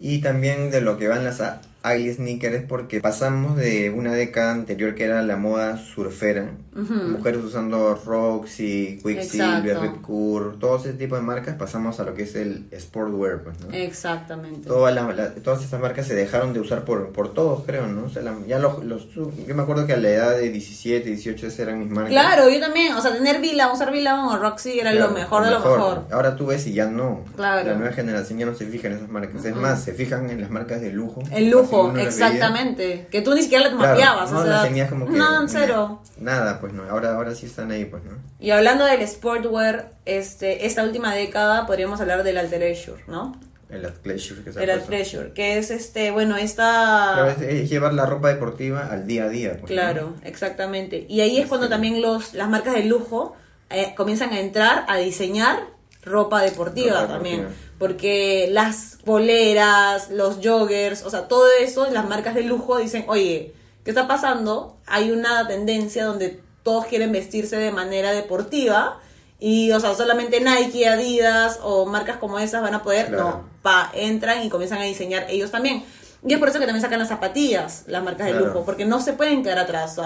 Y 0.00 0.20
también 0.20 0.72
de 0.72 0.80
lo 0.80 0.98
que 0.98 1.06
van 1.06 1.22
las 1.24 1.40
ugly 1.84 2.12
sneakers 2.12 2.54
es 2.56 2.62
porque 2.64 3.00
pasamos 3.00 3.56
de 3.56 3.90
una 3.90 4.12
década 4.12 4.52
anterior 4.52 4.94
que 4.94 5.04
era 5.04 5.22
la 5.22 5.36
moda 5.36 5.76
surfera, 5.78 6.50
mujeres 6.74 7.42
usando 7.42 7.94
Roxy, 8.04 9.00
Quicksilver. 9.04 9.78
Ripcur, 9.80 10.58
todo 10.58 10.76
ese 10.78 10.92
tipo 10.92 11.16
de 11.16 11.22
marcas, 11.22 11.54
pasamos 11.56 11.98
a 12.00 12.04
lo 12.04 12.14
que 12.14 12.22
es 12.24 12.34
el 12.34 12.66
sportwear, 12.78 13.42
pues, 13.42 13.60
¿no? 13.60 13.72
Exactamente. 13.72 14.68
Toda 14.68 14.90
la- 14.90 15.12
la- 15.12 15.34
todas 15.34 15.62
estas 15.62 15.80
marcas 15.80 16.06
se 16.06 16.14
dejaron 16.14 16.52
de 16.52 16.60
usar 16.60 16.84
por, 16.84 17.08
por 17.12 17.32
todos, 17.32 17.62
creo, 17.64 17.86
¿no? 17.86 18.04
O 18.06 18.08
sea, 18.10 18.22
la- 18.22 18.34
ya 18.46 18.58
los, 18.58 18.84
los- 18.84 19.12
yo 19.14 19.30
me 19.54 19.62
acuerdo 19.62 19.86
que 19.86 19.92
a 19.94 19.96
la 19.96 20.08
edad 20.10 20.36
de 20.36 20.50
17, 20.50 21.08
18 21.08 21.46
esas 21.46 21.58
eran 21.60 21.78
mis 21.78 21.90
marcas. 21.90 22.10
Claro, 22.12 22.48
yo 22.48 22.60
también, 22.60 22.92
o 22.94 23.00
sea, 23.00 23.12
tener 23.12 23.40
Vila, 23.40 23.72
usar 23.72 23.92
Vila 23.92 24.24
o 24.26 24.36
Roxy 24.38 24.78
era 24.80 24.90
Claro, 24.92 25.08
lo 25.08 25.14
mejor 25.14 25.44
de 25.44 25.50
lo 25.50 25.58
mejor. 25.60 26.04
Ahora 26.10 26.36
tú 26.36 26.46
ves 26.46 26.66
y 26.66 26.72
ya 26.72 26.86
no. 26.86 27.24
Claro. 27.36 27.68
La 27.70 27.74
nueva 27.76 27.92
generación 27.92 28.38
ya 28.38 28.46
no 28.46 28.54
se 28.54 28.66
fija 28.66 28.88
en 28.88 28.94
esas 28.94 29.08
marcas. 29.08 29.44
Es 29.44 29.54
más, 29.56 29.82
se 29.82 29.92
fijan 29.92 30.30
en 30.30 30.40
las 30.40 30.50
marcas 30.50 30.80
de 30.80 30.92
lujo. 30.92 31.22
El 31.32 31.50
lujo, 31.70 31.92
veía. 31.92 32.08
exactamente. 32.08 33.06
Que 33.10 33.20
tú 33.22 33.34
ni 33.34 33.42
siquiera 33.42 33.64
las 33.64 33.74
Claro, 33.74 33.88
mapeabas, 33.92 34.32
no 34.32 34.38
o 34.40 34.42
sea, 34.44 34.70
las 34.70 34.88
como 34.88 35.06
que. 35.06 35.12
no, 35.12 35.42
en 35.42 35.48
cero. 35.48 36.02
Nada, 36.18 36.60
pues 36.60 36.72
no. 36.72 36.84
Ahora, 36.84 37.14
ahora 37.14 37.34
sí 37.34 37.46
están 37.46 37.70
ahí, 37.70 37.84
pues 37.84 38.02
no. 38.04 38.12
Y 38.40 38.50
hablando 38.50 38.84
del 38.84 39.06
sportwear, 39.06 39.90
este, 40.04 40.66
esta 40.66 40.82
última 40.84 41.14
década 41.14 41.66
podríamos 41.66 42.00
hablar 42.00 42.22
del 42.22 42.38
Alteration, 42.38 42.96
¿no? 43.06 43.36
El 43.70 43.84
athleisure 43.84 44.42
que 44.42 44.52
se 44.52 44.64
El. 44.64 44.70
Alteration, 44.70 45.32
que 45.34 45.58
es 45.58 45.70
este, 45.70 46.10
bueno, 46.10 46.38
esta... 46.38 47.10
Claro, 47.14 47.30
es, 47.30 47.40
es 47.42 47.68
llevar 47.68 47.92
la 47.92 48.06
ropa 48.06 48.28
deportiva 48.28 48.88
al 48.90 49.06
día 49.06 49.24
a 49.24 49.28
día. 49.28 49.50
Pues, 49.50 49.62
¿no? 49.62 49.66
Claro, 49.66 50.14
exactamente. 50.24 51.04
Y 51.08 51.20
ahí 51.20 51.38
es 51.38 51.46
cuando 51.46 51.68
también 51.68 52.00
los, 52.00 52.32
las 52.32 52.48
marcas 52.48 52.72
de 52.74 52.84
lujo 52.84 53.36
eh, 53.68 53.92
comienzan 53.94 54.30
a 54.32 54.40
entrar 54.40 54.86
a 54.88 54.96
diseñar 54.96 55.58
ropa 56.02 56.40
deportiva 56.42 57.00
Ropa 57.02 57.12
también. 57.14 57.36
deportiva. 57.42 57.64
Porque 57.78 58.48
las 58.50 58.98
poleras, 59.04 60.10
los 60.10 60.38
joggers, 60.42 61.04
o 61.04 61.10
sea, 61.10 61.28
todo 61.28 61.46
eso, 61.60 61.88
las 61.90 62.08
marcas 62.08 62.34
de 62.34 62.42
lujo 62.42 62.78
dicen, 62.78 63.04
oye, 63.08 63.54
¿qué 63.84 63.90
está 63.90 64.08
pasando? 64.08 64.76
Hay 64.86 65.10
una 65.10 65.46
tendencia 65.46 66.04
donde 66.04 66.40
todos 66.62 66.86
quieren 66.86 67.12
vestirse 67.12 67.56
de 67.56 67.70
manera 67.70 68.12
deportiva 68.12 69.00
Y, 69.40 69.70
o 69.70 69.78
sea, 69.78 69.94
solamente 69.94 70.40
Nike, 70.40 70.88
Adidas 70.88 71.60
o 71.62 71.86
marcas 71.86 72.16
como 72.16 72.40
esas 72.40 72.60
van 72.60 72.74
a 72.74 72.82
poder, 72.82 73.06
Claro. 73.06 73.22
no, 73.24 73.44
pa, 73.62 73.88
entran 73.94 74.42
y 74.44 74.48
comienzan 74.48 74.80
a 74.80 74.82
diseñar 74.82 75.26
ellos 75.30 75.52
también. 75.52 75.84
Y 76.26 76.32
es 76.32 76.40
por 76.40 76.48
eso 76.48 76.58
que 76.58 76.64
también 76.66 76.82
sacan 76.82 76.98
las 76.98 77.06
zapatillas, 77.08 77.84
las 77.86 78.02
marcas 78.02 78.26
de 78.26 78.32
Claro. 78.32 78.46
lujo, 78.48 78.64
porque 78.64 78.84
no 78.84 79.00
se 79.00 79.12
pueden 79.12 79.44
quedar 79.44 79.60
atrás. 79.60 79.96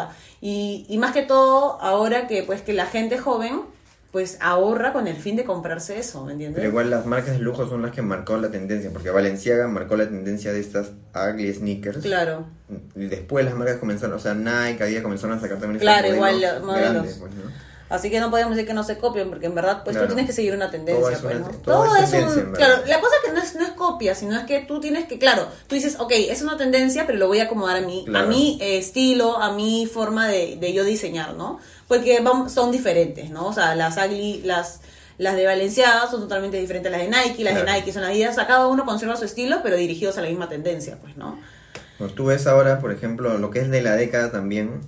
y, 0.42 0.84
y 0.86 0.98
más 0.98 1.12
que 1.12 1.22
todo, 1.22 1.80
ahora 1.80 2.26
que 2.26 2.42
pues 2.42 2.60
que 2.60 2.74
la 2.74 2.84
gente 2.84 3.16
joven, 3.16 3.62
pues 4.12 4.36
ahorra 4.40 4.92
con 4.92 5.08
el 5.08 5.16
fin 5.16 5.36
de 5.36 5.44
comprarse 5.44 5.98
eso, 5.98 6.24
¿me 6.26 6.32
entiendes? 6.32 6.56
Pero 6.58 6.68
igual 6.68 6.90
las 6.90 7.06
marcas 7.06 7.32
de 7.32 7.38
lujo 7.38 7.66
son 7.66 7.80
las 7.80 7.92
que 7.92 8.02
marcó 8.02 8.36
la 8.36 8.50
tendencia, 8.50 8.90
porque 8.92 9.08
Valenciaga 9.10 9.66
marcó 9.68 9.96
la 9.96 10.04
tendencia 10.04 10.52
de 10.52 10.60
estas 10.60 10.90
ugly 11.14 11.50
sneakers. 11.52 11.98
Claro. 12.02 12.44
Y 12.94 13.06
después 13.06 13.44
las 13.46 13.54
marcas 13.54 13.78
comenzaron, 13.78 14.16
o 14.16 14.18
sea, 14.20 14.34
Nike, 14.34 14.84
Adidas 14.84 15.02
comenzaron 15.02 15.38
a 15.38 15.40
sacar 15.40 15.58
también 15.58 15.76
estos 15.82 15.90
Claro, 15.90 16.14
igual, 16.14 16.34
modelos 16.34 16.54
los 16.58 16.64
modelos. 16.66 16.90
grandes, 16.92 17.16
pues, 17.16 17.34
¿no? 17.34 17.71
Así 17.92 18.10
que 18.10 18.18
no 18.20 18.30
podemos 18.30 18.52
decir 18.56 18.66
que 18.66 18.74
no 18.74 18.82
se 18.84 18.96
copien, 18.98 19.28
porque 19.28 19.46
en 19.46 19.54
verdad, 19.54 19.82
pues 19.84 19.94
Claro. 19.94 20.08
tú 20.08 20.14
tienes 20.14 20.30
que 20.30 20.34
seguir 20.34 20.54
una 20.54 20.70
tendencia. 20.70 21.00
Todo 21.02 21.10
es 21.12 21.18
pues, 21.20 21.36
una- 21.36 21.44
¿no? 21.48 21.54
todo 21.58 21.84
Todo 21.84 21.96
es 21.96 22.12
es 22.12 22.24
un. 22.36 22.52
Claro, 22.52 22.82
la 22.86 23.00
cosa 23.00 23.14
que 23.24 23.32
no 23.32 23.42
es, 23.42 23.54
no 23.54 23.64
es 23.64 23.72
copia, 23.72 24.14
sino 24.14 24.38
es 24.38 24.44
que 24.44 24.60
tú 24.60 24.80
tienes 24.80 25.06
que, 25.06 25.18
claro, 25.18 25.46
tú 25.66 25.74
dices, 25.74 25.96
ok, 26.00 26.10
es 26.12 26.42
una 26.42 26.56
tendencia, 26.56 27.06
pero 27.06 27.18
lo 27.18 27.28
voy 27.28 27.40
a 27.40 27.44
acomodar 27.44 27.76
a 27.76 27.80
a 27.80 28.04
Claro. 28.04 28.28
mi 28.28 28.58
eh, 28.60 28.78
estilo, 28.78 29.36
a 29.40 29.52
mi 29.52 29.86
forma 29.86 30.26
de, 30.28 30.56
de 30.56 30.72
yo 30.72 30.84
diseñar, 30.84 31.34
¿no? 31.34 31.58
Porque 31.86 32.22
son 32.48 32.70
diferentes, 32.72 33.30
¿no? 33.30 33.46
O 33.46 33.52
sea, 33.52 33.74
las 33.74 33.96
ugly, 33.96 34.42
las. 34.44 34.80
Las 35.18 35.36
de 35.36 35.44
Valenciaga 35.44 36.10
son 36.10 36.22
totalmente 36.22 36.56
diferentes 36.56 36.92
a 36.92 36.96
las 36.96 37.02
de 37.06 37.08
Nike, 37.10 37.44
las 37.44 37.54
de 37.54 37.62
Claro. 37.62 37.78
Nike 37.78 37.92
son 37.92 38.00
las 38.02 38.08
de 38.10 38.14
Adidas, 38.16 38.32
o 38.32 38.34
sea, 38.36 38.46
cada 38.46 38.66
uno 38.66 38.84
conserva 38.86 39.14
su 39.14 39.24
estilo, 39.26 39.58
pero 39.62 39.76
dirigidos 39.76 40.16
a 40.18 40.22
la 40.22 40.28
misma 40.28 40.48
tendencia, 40.48 40.96
pues, 41.00 41.16
¿no? 41.18 41.38
Cuando 41.98 42.14
tú 42.14 42.24
ves 42.24 42.46
ahora, 42.46 42.80
por 42.80 42.90
ejemplo, 42.92 43.36
lo 43.38 43.50
que 43.50 43.60
es 43.60 43.70
de 43.70 43.82
la 43.82 43.94
década 43.94 44.32
también, 44.32 44.80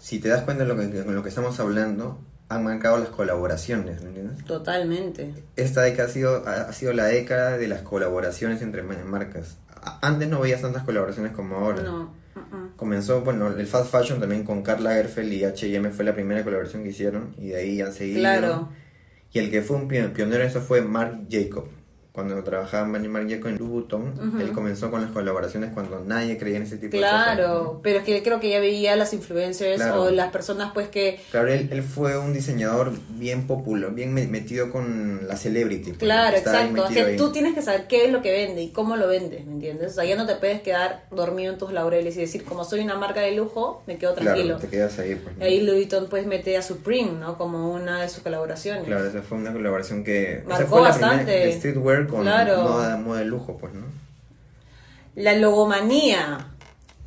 si 0.00 0.18
te 0.20 0.28
das 0.28 0.42
cuenta 0.42 0.64
de 0.64 0.68
lo 0.68 0.76
que, 0.76 0.86
lo 1.10 1.22
que 1.22 1.28
estamos 1.28 1.58
hablando, 1.60 2.18
han 2.48 2.64
marcado 2.64 2.98
las 2.98 3.08
colaboraciones, 3.10 4.00
¿me 4.02 4.08
entiendes? 4.08 4.44
Totalmente. 4.44 5.34
Esta 5.56 5.82
década 5.82 6.08
ha 6.08 6.12
sido, 6.12 6.46
ha 6.48 6.72
sido 6.72 6.92
la 6.94 7.04
década 7.06 7.58
de 7.58 7.68
las 7.68 7.82
colaboraciones 7.82 8.62
entre 8.62 8.82
ma- 8.82 8.96
marcas. 9.04 9.58
Antes 10.00 10.28
no 10.28 10.40
veías 10.40 10.62
tantas 10.62 10.84
colaboraciones 10.84 11.32
como 11.32 11.56
ahora. 11.56 11.82
No. 11.82 12.04
mm. 12.34 12.76
Comenzó, 12.76 13.20
bueno, 13.22 13.48
el 13.48 13.66
fast 13.66 13.90
fashion 13.90 14.18
también 14.20 14.44
con 14.44 14.62
Karl 14.62 14.82
Lagerfeld 14.84 15.32
y 15.32 15.44
H&M 15.44 15.90
fue 15.90 16.04
la 16.04 16.14
primera 16.14 16.42
colaboración 16.44 16.82
que 16.84 16.90
hicieron 16.90 17.34
y 17.38 17.48
de 17.48 17.56
ahí 17.56 17.80
han 17.80 17.92
seguido. 17.92 18.20
Claro. 18.20 18.68
Y 19.32 19.40
el 19.40 19.50
que 19.50 19.60
fue 19.62 19.76
un 19.76 19.88
pio- 19.88 20.12
pionero 20.12 20.42
en 20.42 20.48
eso 20.48 20.60
fue 20.62 20.80
Marc 20.80 21.16
Jacob. 21.30 21.66
Cuando 22.18 22.42
trabajaba 22.42 22.84
Marc 22.84 23.30
Jacob 23.30 23.46
en 23.46 23.58
Louis 23.58 23.70
Vuitton, 23.70 24.12
Ujú. 24.18 24.40
él 24.40 24.50
comenzó 24.50 24.90
con 24.90 25.02
las 25.02 25.12
colaboraciones 25.12 25.70
cuando 25.72 26.02
nadie 26.04 26.36
creía 26.36 26.56
en 26.56 26.64
ese 26.64 26.76
tipo 26.78 26.96
de 26.96 27.02
cosas. 27.04 27.24
Claro, 27.36 27.80
pero 27.80 27.98
es 28.00 28.04
que 28.04 28.20
creo 28.24 28.40
que 28.40 28.50
ya 28.50 28.58
veía 28.58 28.96
las 28.96 29.12
influencers 29.12 29.76
Claro. 29.76 30.02
o 30.02 30.10
las 30.10 30.32
personas 30.32 30.72
pues 30.74 30.88
que 30.88 31.20
Claro, 31.30 31.46
él, 31.46 31.68
él 31.70 31.82
fue 31.84 32.18
un 32.18 32.32
diseñador 32.32 32.92
bien 33.10 33.46
popular, 33.46 33.92
bien 33.94 34.12
me- 34.12 34.26
metido 34.26 34.72
con 34.72 35.28
la 35.28 35.36
celebrity. 35.36 35.90
pues, 35.92 35.98
Claro, 35.98 36.36
exacto. 36.36 36.86
Es 36.88 36.92
que 36.92 37.00
ahí. 37.02 37.16
tú 37.16 37.30
tienes 37.30 37.54
que 37.54 37.62
saber 37.62 37.86
qué 37.86 38.06
es 38.06 38.12
lo 38.12 38.20
que 38.20 38.32
vende 38.32 38.62
y 38.62 38.70
cómo 38.70 38.96
lo 38.96 39.06
vendes, 39.06 39.46
¿me 39.46 39.52
entiendes? 39.52 39.92
O 39.92 39.94
sea, 39.94 40.04
ya 40.04 40.16
no 40.16 40.26
te 40.26 40.34
puedes 40.34 40.60
quedar 40.62 41.04
dormido 41.12 41.52
en 41.52 41.58
tus 41.60 41.72
laureles 41.72 42.16
y 42.16 42.20
decir, 42.22 42.42
como 42.44 42.64
soy 42.64 42.80
una 42.80 42.96
marca 42.96 43.20
de 43.20 43.30
lujo, 43.36 43.82
me 43.86 43.96
quedo 43.96 44.14
tranquilo. 44.14 44.56
Claro, 44.56 44.60
te 44.60 44.68
quedas 44.68 44.98
ahí. 44.98 45.14
Pues, 45.14 45.36
¿no? 45.36 45.44
Ahí 45.44 45.60
Louis 45.60 45.88
Vuitton 45.88 46.08
pues 46.08 46.26
mete 46.26 46.56
a 46.56 46.62
Supreme, 46.62 47.12
¿no? 47.12 47.38
Como 47.38 47.72
una 47.72 48.02
de 48.02 48.08
sus 48.08 48.24
colaboraciones. 48.24 48.86
Claro, 48.86 49.06
esa 49.06 49.22
fue 49.22 49.38
una 49.38 49.52
colaboración 49.52 50.02
que... 50.02 50.38
esa 50.38 50.48
Marcó 50.48 50.66
fue 50.68 50.80
la 50.82 50.88
bastante. 50.88 51.24
primera 51.24 51.44
de 51.46 51.52
streetwear 51.52 52.06
con 52.08 52.22
Claro. 52.22 52.62
moda, 52.62 52.96
moda 52.96 53.18
de 53.20 53.24
lujo, 53.26 53.56
pues, 53.58 53.72
¿no? 53.74 53.86
La 55.14 55.34
logomanía. 55.34 56.46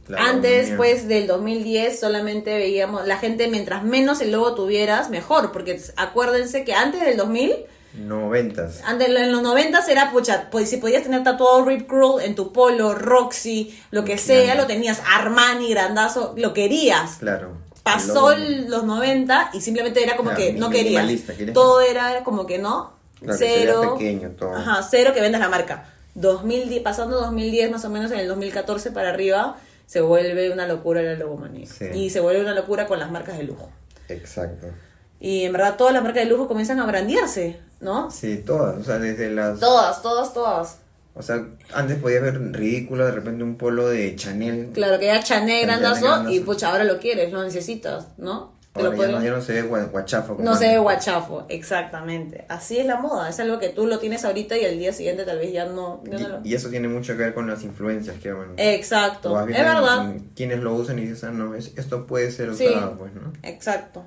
La 0.07 0.25
Antes, 0.25 0.69
logomanía. 0.71 0.77
pues, 0.77 1.07
del 1.07 1.27
2010 1.27 1.99
solamente 1.99 2.53
veíamos, 2.55 3.07
la 3.07 3.17
gente 3.17 3.47
mientras 3.47 3.83
menos 3.83 4.19
el 4.21 4.31
logo 4.31 4.55
tuvieras, 4.55 5.09
mejor, 5.09 5.51
porque 5.51 5.79
acuérdense 5.95 6.63
que 6.65 6.73
antes 6.73 7.01
del 7.01 7.17
2000 7.17 7.55
Noventas. 7.93 8.81
Antes, 8.85 9.09
en 9.09 9.33
los 9.33 9.41
90 9.41 9.81
era, 9.89 10.11
pucha, 10.11 10.47
pues 10.49 10.69
si 10.69 10.77
podías 10.77 11.03
tener 11.03 11.23
tatuado 11.25 11.65
Rip 11.65 11.89
Curl 11.89 12.21
en 12.21 12.35
tu 12.35 12.53
polo, 12.53 12.93
Roxy, 12.95 13.77
lo 13.91 14.05
que 14.05 14.17
sea, 14.17 14.45
Claro. 14.45 14.61
lo 14.61 14.67
tenías, 14.67 15.01
Armani, 15.13 15.69
Grandazo, 15.71 16.33
lo 16.37 16.53
querías. 16.53 17.17
Claro. 17.19 17.51
Pasó 17.83 18.31
El 18.31 18.69
los 18.69 18.85
90 18.85 19.49
y 19.53 19.59
simplemente 19.59 20.01
era 20.01 20.15
como 20.15 20.29
Claro, 20.29 20.41
que 20.45 20.53
no 20.53 20.69
querías- 20.69 21.05
Todo 21.53 21.81
era 21.81 22.23
como 22.23 22.45
que 22.45 22.59
no, 22.59 22.93
Claro, 23.21 23.37
cero. 23.39 23.95
pequeño 23.97 24.31
todo. 24.31 24.55
Ajá, 24.55 24.81
cero 24.89 25.11
que 25.13 25.21
vendas 25.21 25.41
la 25.41 25.49
marca. 25.49 25.85
2010, 26.15 26.81
pasando 26.81 27.19
2010 27.21 27.71
más 27.71 27.85
o 27.85 27.89
menos, 27.89 28.11
en 28.11 28.19
el 28.19 28.27
2014 28.27 28.91
para 28.91 29.09
arriba, 29.09 29.57
se 29.85 30.01
vuelve 30.01 30.51
una 30.51 30.67
locura 30.67 31.01
la 31.01 31.15
logomanía. 31.15 31.67
Sí. 31.67 31.85
Y 31.93 32.09
se 32.09 32.19
vuelve 32.19 32.41
una 32.41 32.53
locura 32.53 32.87
con 32.87 32.99
las 32.99 33.11
marcas 33.11 33.37
de 33.37 33.43
lujo. 33.43 33.69
Exacto. 34.09 34.67
Y 35.19 35.43
en 35.43 35.53
verdad 35.53 35.77
todas 35.77 35.93
las 35.93 36.03
marcas 36.03 36.23
de 36.23 36.29
lujo 36.29 36.47
comienzan 36.47 36.79
a 36.79 36.85
brandearse, 36.85 37.59
¿no? 37.79 38.09
Sí, 38.09 38.37
todas. 38.45 38.77
O 38.77 38.83
sea, 38.83 38.97
desde 38.97 39.29
las... 39.29 39.59
Todas, 39.59 40.01
todas, 40.01 40.33
todas. 40.33 40.77
O 41.13 41.21
sea, 41.21 41.45
antes 41.73 41.97
podías 41.99 42.21
ver 42.21 42.39
ridículo 42.53 43.05
de 43.05 43.11
repente 43.11 43.43
un 43.43 43.57
polo 43.57 43.87
de 43.89 44.15
Chanel. 44.15 44.69
Claro, 44.73 44.97
que 44.97 45.09
era 45.09 45.21
Chanel 45.21 45.61
Chanel 45.61 45.65
grandazo 45.67 46.05
grandazo. 46.05 46.29
y 46.31 46.39
pucha, 46.39 46.71
ahora 46.71 46.85
lo 46.85 46.99
quieres, 46.99 47.31
lo 47.31 47.43
necesitas, 47.43 48.07
¿no? 48.17 48.53
Te 48.73 48.81
lo 48.83 48.91
Ahora 48.91 48.97
ya, 48.99 49.05
no, 49.07 49.11
pueden- 49.17 49.25
ya 49.25 49.35
no 49.37 49.41
se 49.41 49.53
ve 49.53 49.69
gua- 49.69 49.91
guachafo. 49.91 50.37
No 50.39 50.55
se 50.55 50.67
ve 50.69 50.77
guachafo, 50.77 51.45
exactamente. 51.49 52.45
Así 52.47 52.77
es 52.77 52.85
la 52.85 52.95
moda, 52.95 53.27
es 53.29 53.37
algo 53.41 53.59
que 53.59 53.67
tú 53.69 53.85
lo 53.85 53.99
tienes 53.99 54.23
ahorita 54.23 54.57
y 54.57 54.63
al 54.63 54.79
día 54.79 54.93
siguiente 54.93 55.25
tal 55.25 55.39
vez 55.39 55.51
ya 55.51 55.65
no... 55.65 56.01
ya 56.05 56.17
no 56.19 56.27
lo- 56.29 56.39
Y, 56.45 56.51
y 56.51 56.53
eso 56.55 56.69
tiene 56.69 56.87
mucho 56.87 57.13
que 57.17 57.23
ver 57.23 57.33
con 57.33 57.47
las 57.47 57.63
influencias 57.63 58.15
que 58.21 58.31
van. 58.31 58.53
Exacto, 58.55 59.37
es 59.41 59.45
verdad, 59.47 60.11
en- 60.11 60.29
Quienes 60.35 60.59
lo 60.61 60.73
usan 60.73 60.99
y 60.99 61.01
dices, 61.01 61.23
ah, 61.25 61.31
no, 61.31 61.53
es- 61.53 61.73
esto 61.75 62.07
puede 62.07 62.31
ser 62.31 62.55
Sí. 62.55 62.65
usado, 62.67 62.97
pues, 62.97 63.13
¿no? 63.13 63.33
exacto. 63.43 64.05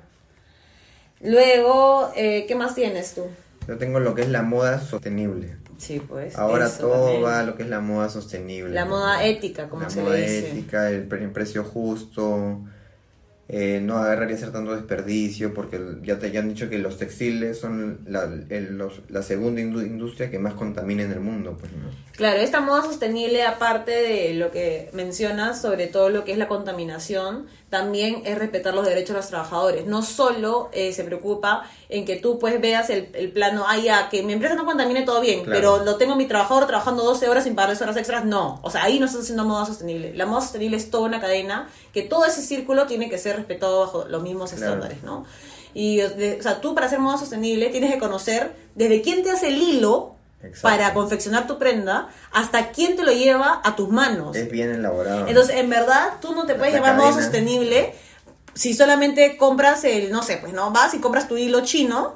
Luego, 1.21 2.11
eh, 2.15 2.45
¿qué 2.47 2.55
más 2.55 2.75
tienes 2.75 3.13
tú? 3.13 3.23
Yo 3.67 3.77
tengo 3.77 3.99
lo 3.99 4.13
que 4.15 4.21
es 4.23 4.29
la 4.29 4.41
moda 4.41 4.79
sostenible. 4.79 5.55
Sí, 5.77 5.99
pues. 5.99 6.35
Ahora 6.37 6.69
todo 6.69 7.03
también. 7.05 7.23
va 7.25 7.39
a 7.39 7.43
lo 7.43 7.55
que 7.55 7.63
es 7.63 7.69
la 7.69 7.79
moda 7.81 8.09
sostenible. 8.09 8.73
La 8.73 8.85
moda 8.85 9.23
ética, 9.25 9.67
como 9.69 9.83
la 9.83 9.89
se 9.89 10.01
moda 10.01 10.13
le 10.15 10.21
dice. 10.21 10.51
ética, 10.51 10.89
el, 10.89 11.03
pre- 11.03 11.23
el 11.23 11.31
precio 11.31 11.63
justo, 11.63 12.61
eh, 13.47 13.79
no 13.83 13.97
agarrar 13.97 14.31
y 14.31 14.33
hacer 14.33 14.51
tanto 14.51 14.75
desperdicio, 14.75 15.53
porque 15.53 15.79
ya 16.01 16.17
te 16.17 16.31
ya 16.31 16.39
han 16.39 16.49
dicho 16.49 16.67
que 16.69 16.79
los 16.79 16.97
textiles 16.97 17.59
son 17.59 17.99
la, 18.07 18.23
el- 18.49 18.75
los- 18.77 19.01
la 19.09 19.21
segunda 19.21 19.61
indu- 19.61 19.85
industria 19.85 20.31
que 20.31 20.39
más 20.39 20.55
contamina 20.55 21.03
en 21.03 21.11
el 21.11 21.19
mundo, 21.19 21.55
pues, 21.59 21.71
¿no? 21.73 21.89
Claro, 22.13 22.39
esta 22.39 22.61
moda 22.61 22.81
sostenible, 22.83 23.43
aparte 23.43 23.91
de 23.91 24.33
lo 24.35 24.49
que 24.49 24.89
mencionas 24.93 25.61
sobre 25.61 25.87
todo 25.87 26.09
lo 26.09 26.23
que 26.23 26.31
es 26.31 26.37
la 26.37 26.47
contaminación, 26.47 27.45
también 27.69 28.21
es 28.25 28.37
respetar 28.39 28.73
los 28.73 28.85
derechos 28.87 29.09
de 29.09 29.15
los 29.15 29.27
trabajadores. 29.27 29.85
No 29.85 30.01
solo 30.01 30.69
eh, 30.71 30.93
se 30.93 31.03
preocupa 31.03 31.69
en 31.89 32.05
que 32.05 32.15
tú 32.15 32.39
pues 32.39 32.59
veas 32.61 32.89
el, 32.89 33.09
el 33.13 33.31
plano, 33.31 33.65
ah, 33.67 33.77
ya, 33.77 34.07
que 34.09 34.23
mi 34.23 34.31
empresa 34.33 34.55
no 34.55 34.65
contamine 34.65 35.03
todo 35.03 35.19
bien, 35.19 35.43
Claro. 35.43 35.59
pero 35.59 35.83
lo 35.85 35.97
tengo 35.97 36.15
mi 36.15 36.25
trabajador 36.25 36.67
trabajando 36.67 37.03
12 37.03 37.27
horas 37.27 37.43
sin 37.43 37.53
pagar 37.53 37.75
horas 37.81 37.97
extras. 37.97 38.23
No, 38.23 38.59
o 38.63 38.69
sea, 38.71 38.83
ahí 38.83 38.97
no 38.97 39.05
estás 39.07 39.21
haciendo 39.23 39.43
moda 39.43 39.65
sostenible. 39.65 40.13
La 40.15 40.25
moda 40.25 40.41
sostenible 40.41 40.77
es 40.77 40.89
toda 40.89 41.03
una 41.07 41.19
cadena 41.19 41.67
que 41.93 42.01
todo 42.03 42.25
ese 42.25 42.41
círculo 42.41 42.85
tiene 42.87 43.09
que 43.09 43.17
ser 43.17 43.34
respetado 43.35 43.79
bajo 43.81 44.05
los 44.05 44.21
mismos 44.23 44.51
Claro. 44.51 44.73
estándares, 44.73 45.03
¿no? 45.03 45.25
Y, 45.73 45.97
de- 45.97 46.37
o 46.39 46.43
sea, 46.43 46.61
tú 46.61 46.73
para 46.73 46.87
hacer 46.87 46.99
moda 46.99 47.17
sostenible 47.17 47.69
tienes 47.69 47.91
que 47.93 47.99
conocer 47.99 48.55
desde 48.75 49.01
quién 49.01 49.23
te 49.23 49.31
hace 49.31 49.49
el 49.49 49.61
hilo 49.61 50.15
Exacto. 50.41 50.61
para 50.69 50.93
confeccionar 50.93 51.47
tu 51.47 51.57
prenda 51.57 52.09
hasta 52.31 52.71
quién 52.71 52.95
te 52.95 53.03
lo 53.03 53.11
lleva 53.11 53.61
a 53.63 53.75
tus 53.75 53.89
manos. 53.89 54.35
Es 54.35 54.49
bien 54.49 54.69
elaborado. 54.71 55.27
Entonces, 55.27 55.57
en 55.57 55.69
verdad, 55.69 56.13
tú 56.21 56.33
no 56.33 56.45
te 56.45 56.55
puedes 56.55 56.75
modo 56.79 56.83
cadena. 56.83 57.13
sostenible 57.13 57.93
si 58.53 58.73
solamente 58.73 59.35
compras 59.37 59.83
el, 59.83 60.11
no 60.11 60.23
sé, 60.23 60.37
pues 60.37 60.53
no, 60.53 60.71
vas 60.71 60.93
y 60.93 60.99
compras 60.99 61.27
tu 61.27 61.35
hilo 61.35 61.59
chino 61.61 62.15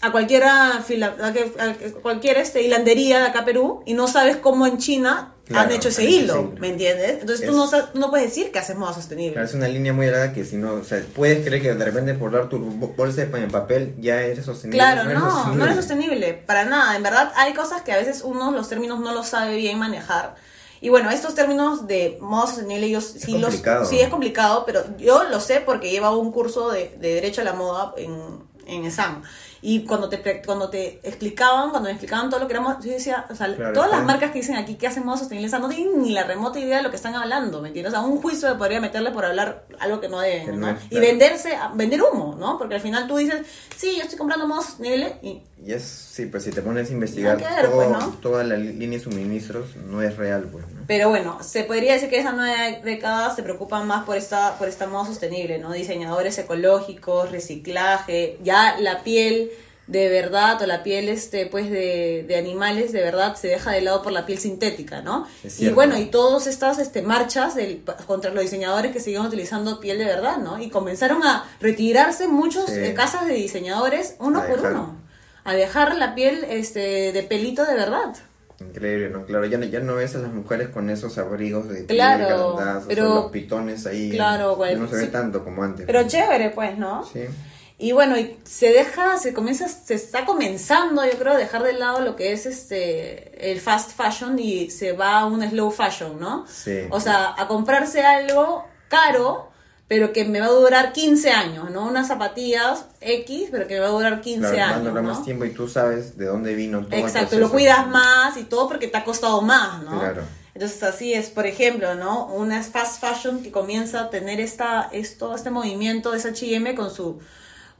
a 0.00 0.12
cualquiera 0.12 0.80
fila- 0.86 1.16
a 1.20 1.72
cualquier 2.02 2.38
este 2.38 2.62
hilandería 2.62 3.18
de 3.20 3.26
acá 3.26 3.44
Perú 3.44 3.82
y 3.86 3.94
no 3.94 4.06
sabes 4.06 4.36
cómo 4.36 4.66
en 4.66 4.78
China 4.78 5.32
Claro, 5.52 5.68
han 5.70 5.74
hecho 5.76 5.88
ese 5.88 6.02
han 6.02 6.08
hilo. 6.08 6.52
¿me 6.58 6.68
entiendes? 6.68 7.10
Entonces 7.20 7.46
tú 7.46 7.52
Es- 7.52 7.56
no, 7.56 7.66
sa- 7.66 7.92
tú 7.92 7.98
no 7.98 8.10
puedes 8.10 8.28
decir 8.28 8.50
que 8.50 8.58
haces 8.58 8.76
moda 8.76 8.92
sostenible. 8.94 9.32
Claro, 9.34 9.46
es 9.48 9.54
una 9.54 9.68
línea 9.68 9.92
muy 9.92 10.06
larga 10.06 10.32
que 10.32 10.44
si 10.44 10.56
no, 10.56 10.74
o 10.74 10.84
sea, 10.84 11.02
puedes 11.14 11.46
creer 11.46 11.62
que 11.62 11.74
de 11.74 11.84
repente 11.84 12.14
por 12.14 12.32
dar 12.32 12.48
tu 12.48 12.58
bo- 12.58 12.88
bolsa 12.96 13.24
de 13.24 13.46
papel 13.48 13.94
ya 13.98 14.20
eres 14.22 14.44
sostenible. 14.44 14.78
Claro, 14.78 15.02
eres 15.08 15.22
no, 15.22 15.54
no 15.54 15.64
eres 15.64 15.76
sostenible, 15.76 16.34
para 16.34 16.64
nada. 16.64 16.96
En 16.96 17.02
verdad 17.02 17.32
hay 17.36 17.54
cosas 17.54 17.82
que 17.82 17.92
a 17.92 17.96
veces 17.98 18.22
uno 18.24 18.50
los 18.50 18.68
términos 18.68 19.00
no 19.00 19.12
los 19.14 19.28
sabe 19.28 19.56
bien 19.56 19.78
manejar. 19.78 20.34
Y 20.80 20.88
bueno, 20.88 21.10
estos 21.10 21.36
términos 21.36 21.86
de 21.86 22.18
modo 22.20 22.48
sostenible 22.48 22.90
yo 22.90 23.00
sí 23.00 23.38
los 23.38 23.54
sí 23.86 24.00
es 24.00 24.08
complicado, 24.08 24.64
pero 24.66 24.82
yo 24.98 25.22
lo 25.24 25.38
sé 25.38 25.60
porque 25.60 25.88
he 25.88 25.92
llevado 25.92 26.18
un 26.18 26.32
curso 26.32 26.70
de, 26.72 26.96
de 26.98 27.14
derecho 27.14 27.40
a 27.40 27.44
la 27.44 27.52
moda 27.52 27.94
en 27.96 28.50
en 28.66 28.84
ESAM. 28.84 29.22
Y 29.64 29.84
cuando 29.84 30.08
te 30.08 30.42
cuando 30.44 30.68
te 30.68 31.00
explicaban, 31.04 31.70
cuando 31.70 31.86
me 31.86 31.92
explicaban 31.92 32.28
todo 32.28 32.40
lo 32.40 32.48
que 32.48 32.52
éramos, 32.52 32.84
yo 32.84 32.90
decía, 32.90 33.26
o 33.30 33.34
sea, 33.34 33.54
Claro, 33.54 33.72
todas 33.72 33.90
las 33.90 34.04
marcas 34.04 34.32
que 34.32 34.40
dicen 34.40 34.56
aquí 34.56 34.74
que 34.74 34.88
hacen 34.88 35.06
modo 35.06 35.16
sostenible, 35.16 35.48
no 35.58 35.68
tienen 35.68 36.02
ni 36.02 36.10
la 36.10 36.24
remota 36.24 36.58
idea 36.58 36.78
de 36.78 36.82
lo 36.82 36.90
que 36.90 36.96
están 36.96 37.14
hablando, 37.14 37.62
¿me 37.62 37.68
entiendes? 37.68 37.94
O 37.94 37.96
sea, 37.96 38.04
un 38.04 38.20
juicio 38.20 38.48
se 38.48 38.54
podría 38.56 38.80
meterle 38.80 39.12
por 39.12 39.24
hablar 39.24 39.64
algo 39.78 40.00
que 40.00 40.08
no 40.08 40.18
deben, 40.20 40.58
no 40.58 40.76
Y 40.90 40.98
venderse, 40.98 41.56
vender 41.74 42.02
humo, 42.02 42.34
¿no? 42.36 42.58
Porque 42.58 42.74
al 42.74 42.80
final 42.80 43.06
tú 43.06 43.16
dices, 43.16 43.46
sí, 43.76 43.94
yo 43.96 44.02
estoy 44.02 44.18
comprando 44.18 44.48
modo 44.48 44.62
sostenible 44.62 45.18
y 45.22 45.42
Y 45.64 45.72
es, 45.72 45.82
sí, 45.82 46.26
pues 46.26 46.42
si 46.42 46.50
te 46.50 46.60
pones 46.60 46.90
a 46.90 46.92
investigar 46.92 47.38
todo- 47.38 47.72
pues, 47.76 47.88
¿no? 47.90 48.08
toda 48.20 48.42
la 48.42 48.56
línea 48.56 48.98
de 48.98 49.04
suministros, 49.04 49.76
no 49.76 50.02
es 50.02 50.16
real, 50.16 50.48
pues, 50.50 50.64
¿no? 50.74 50.82
Pero 50.88 51.08
bueno, 51.08 51.38
se 51.42 51.62
podría 51.64 51.92
decir 51.92 52.08
que 52.10 52.18
esa 52.18 52.32
nueva 52.32 52.80
década 52.82 53.32
se 53.34 53.42
preocupa 53.44 53.82
más 53.84 54.04
por 54.04 54.16
esta, 54.16 54.58
por 54.58 54.68
esta 54.68 54.86
moda 54.88 55.06
sostenible, 55.06 55.58
¿no? 55.58 55.72
Diseñadores 55.72 56.36
ecológicos, 56.38 57.30
reciclaje, 57.30 58.38
ya 58.42 58.76
la 58.80 59.02
piel 59.04 59.50
de 59.88 60.08
verdad 60.08 60.62
o 60.62 60.66
la 60.66 60.84
piel 60.84 61.08
este 61.08 61.46
pues 61.46 61.68
de, 61.68 62.24
de 62.26 62.36
animales 62.36 62.92
de 62.92 63.00
verdad 63.02 63.34
se 63.34 63.48
deja 63.48 63.72
de 63.72 63.80
lado 63.82 64.00
por 64.02 64.12
la 64.12 64.24
piel 64.26 64.38
sintética, 64.38 65.02
¿no? 65.02 65.26
Y 65.58 65.68
bueno, 65.70 65.98
y 65.98 66.06
todas 66.06 66.46
estas 66.46 66.78
este, 66.78 67.02
marchas 67.02 67.56
del, 67.56 67.82
contra 68.06 68.30
los 68.32 68.42
diseñadores 68.44 68.92
que 68.92 69.00
seguían 69.00 69.26
utilizando 69.26 69.80
piel 69.80 69.98
de 69.98 70.04
verdad, 70.04 70.38
¿no? 70.38 70.60
Y 70.62 70.70
comenzaron 70.70 71.22
a 71.24 71.44
retirarse 71.60 72.28
muchos 72.28 72.66
Sí. 72.70 72.78
eh, 72.78 72.94
casas 72.94 73.26
de 73.26 73.34
diseñadores 73.34 74.14
uno 74.20 74.40
A 74.40 74.46
por 74.46 74.56
dejar. 74.56 74.72
uno, 74.72 75.01
a 75.44 75.54
dejar 75.54 75.96
la 75.96 76.14
piel 76.14 76.44
este 76.48 77.12
de 77.12 77.22
pelito 77.22 77.64
de 77.64 77.74
verdad. 77.74 78.14
Increíble, 78.60 79.10
¿no? 79.10 79.24
Claro, 79.26 79.44
ya 79.46 79.58
no, 79.58 79.64
ya 79.64 79.80
no 79.80 79.96
ves 79.96 80.14
a 80.14 80.18
las 80.18 80.32
mujeres 80.32 80.68
con 80.68 80.88
esos 80.88 81.18
abrigos 81.18 81.68
de 81.68 81.82
piel 81.82 81.98
Claro, 81.98 82.54
grandazo, 82.56 82.86
pero- 82.88 83.14
los 83.14 83.30
pitones 83.32 83.86
ahí. 83.86 84.10
Claro, 84.10 84.56
cual- 84.56 84.78
no 84.80 84.88
se 84.88 84.96
ve 84.96 85.04
sí. 85.06 85.08
tanto 85.10 85.42
como 85.42 85.64
antes. 85.64 85.84
Pero 85.86 86.06
chévere, 86.06 86.50
pues, 86.50 86.78
¿no? 86.78 87.04
Sí. 87.04 87.24
Y 87.78 87.90
bueno, 87.90 88.16
y 88.16 88.36
se 88.44 88.68
deja, 88.70 89.16
se 89.18 89.32
comienza, 89.34 89.66
se 89.66 89.94
está 89.94 90.24
comenzando, 90.24 91.04
yo 91.04 91.18
creo, 91.18 91.36
dejar 91.36 91.64
de 91.64 91.72
lado 91.72 92.00
lo 92.02 92.14
que 92.14 92.32
es 92.32 92.46
este 92.46 93.50
el 93.50 93.60
fast 93.60 93.90
fashion 93.96 94.38
y 94.38 94.70
se 94.70 94.92
va 94.92 95.18
a 95.20 95.26
un 95.26 95.42
slow 95.48 95.70
fashion, 95.72 96.20
¿no? 96.20 96.46
Sí. 96.46 96.82
O 96.90 97.00
sea, 97.00 97.34
a 97.36 97.48
comprarse 97.48 98.02
algo 98.02 98.64
caro, 98.86 99.50
pero 99.92 100.10
que 100.14 100.24
me 100.24 100.40
va 100.40 100.46
a 100.46 100.52
durar 100.52 100.94
15 100.94 101.30
años, 101.32 101.70
¿no? 101.70 101.86
Unas 101.86 102.08
zapatillas 102.08 102.86
X, 103.02 103.48
pero 103.50 103.66
que 103.66 103.74
me 103.74 103.80
va 103.80 103.88
a 103.88 103.90
durar 103.90 104.22
15 104.22 104.40
Claro, 104.40 104.56
va 104.56 104.64
a 104.64 104.76
años, 104.78 104.94
¿no? 104.94 105.02
más 105.02 105.22
tiempo 105.22 105.44
y 105.44 105.50
tú 105.50 105.68
sabes 105.68 106.16
de 106.16 106.24
dónde 106.24 106.54
vino 106.54 106.86
todo 106.86 106.98
Exacto, 106.98 107.38
lo 107.38 107.50
cuidas 107.50 107.86
más 107.88 108.38
y 108.38 108.44
todo 108.44 108.68
porque 108.68 108.88
te 108.88 108.96
ha 108.96 109.04
costado 109.04 109.42
más, 109.42 109.82
¿no? 109.82 110.00
Claro. 110.00 110.22
Entonces 110.54 110.82
así 110.82 111.12
es, 111.12 111.28
por 111.28 111.46
ejemplo, 111.46 111.94
¿no? 111.94 112.24
Una 112.28 112.62
fast 112.62 113.02
fashion 113.02 113.42
que 113.42 113.50
comienza 113.50 114.00
a 114.00 114.08
tener 114.08 114.40
esta, 114.40 114.88
esto, 114.92 115.34
este 115.34 115.50
movimiento 115.50 116.12
de 116.12 116.16
esa 116.16 116.30
H&M 116.30 116.74
con 116.74 116.90
su 116.90 117.20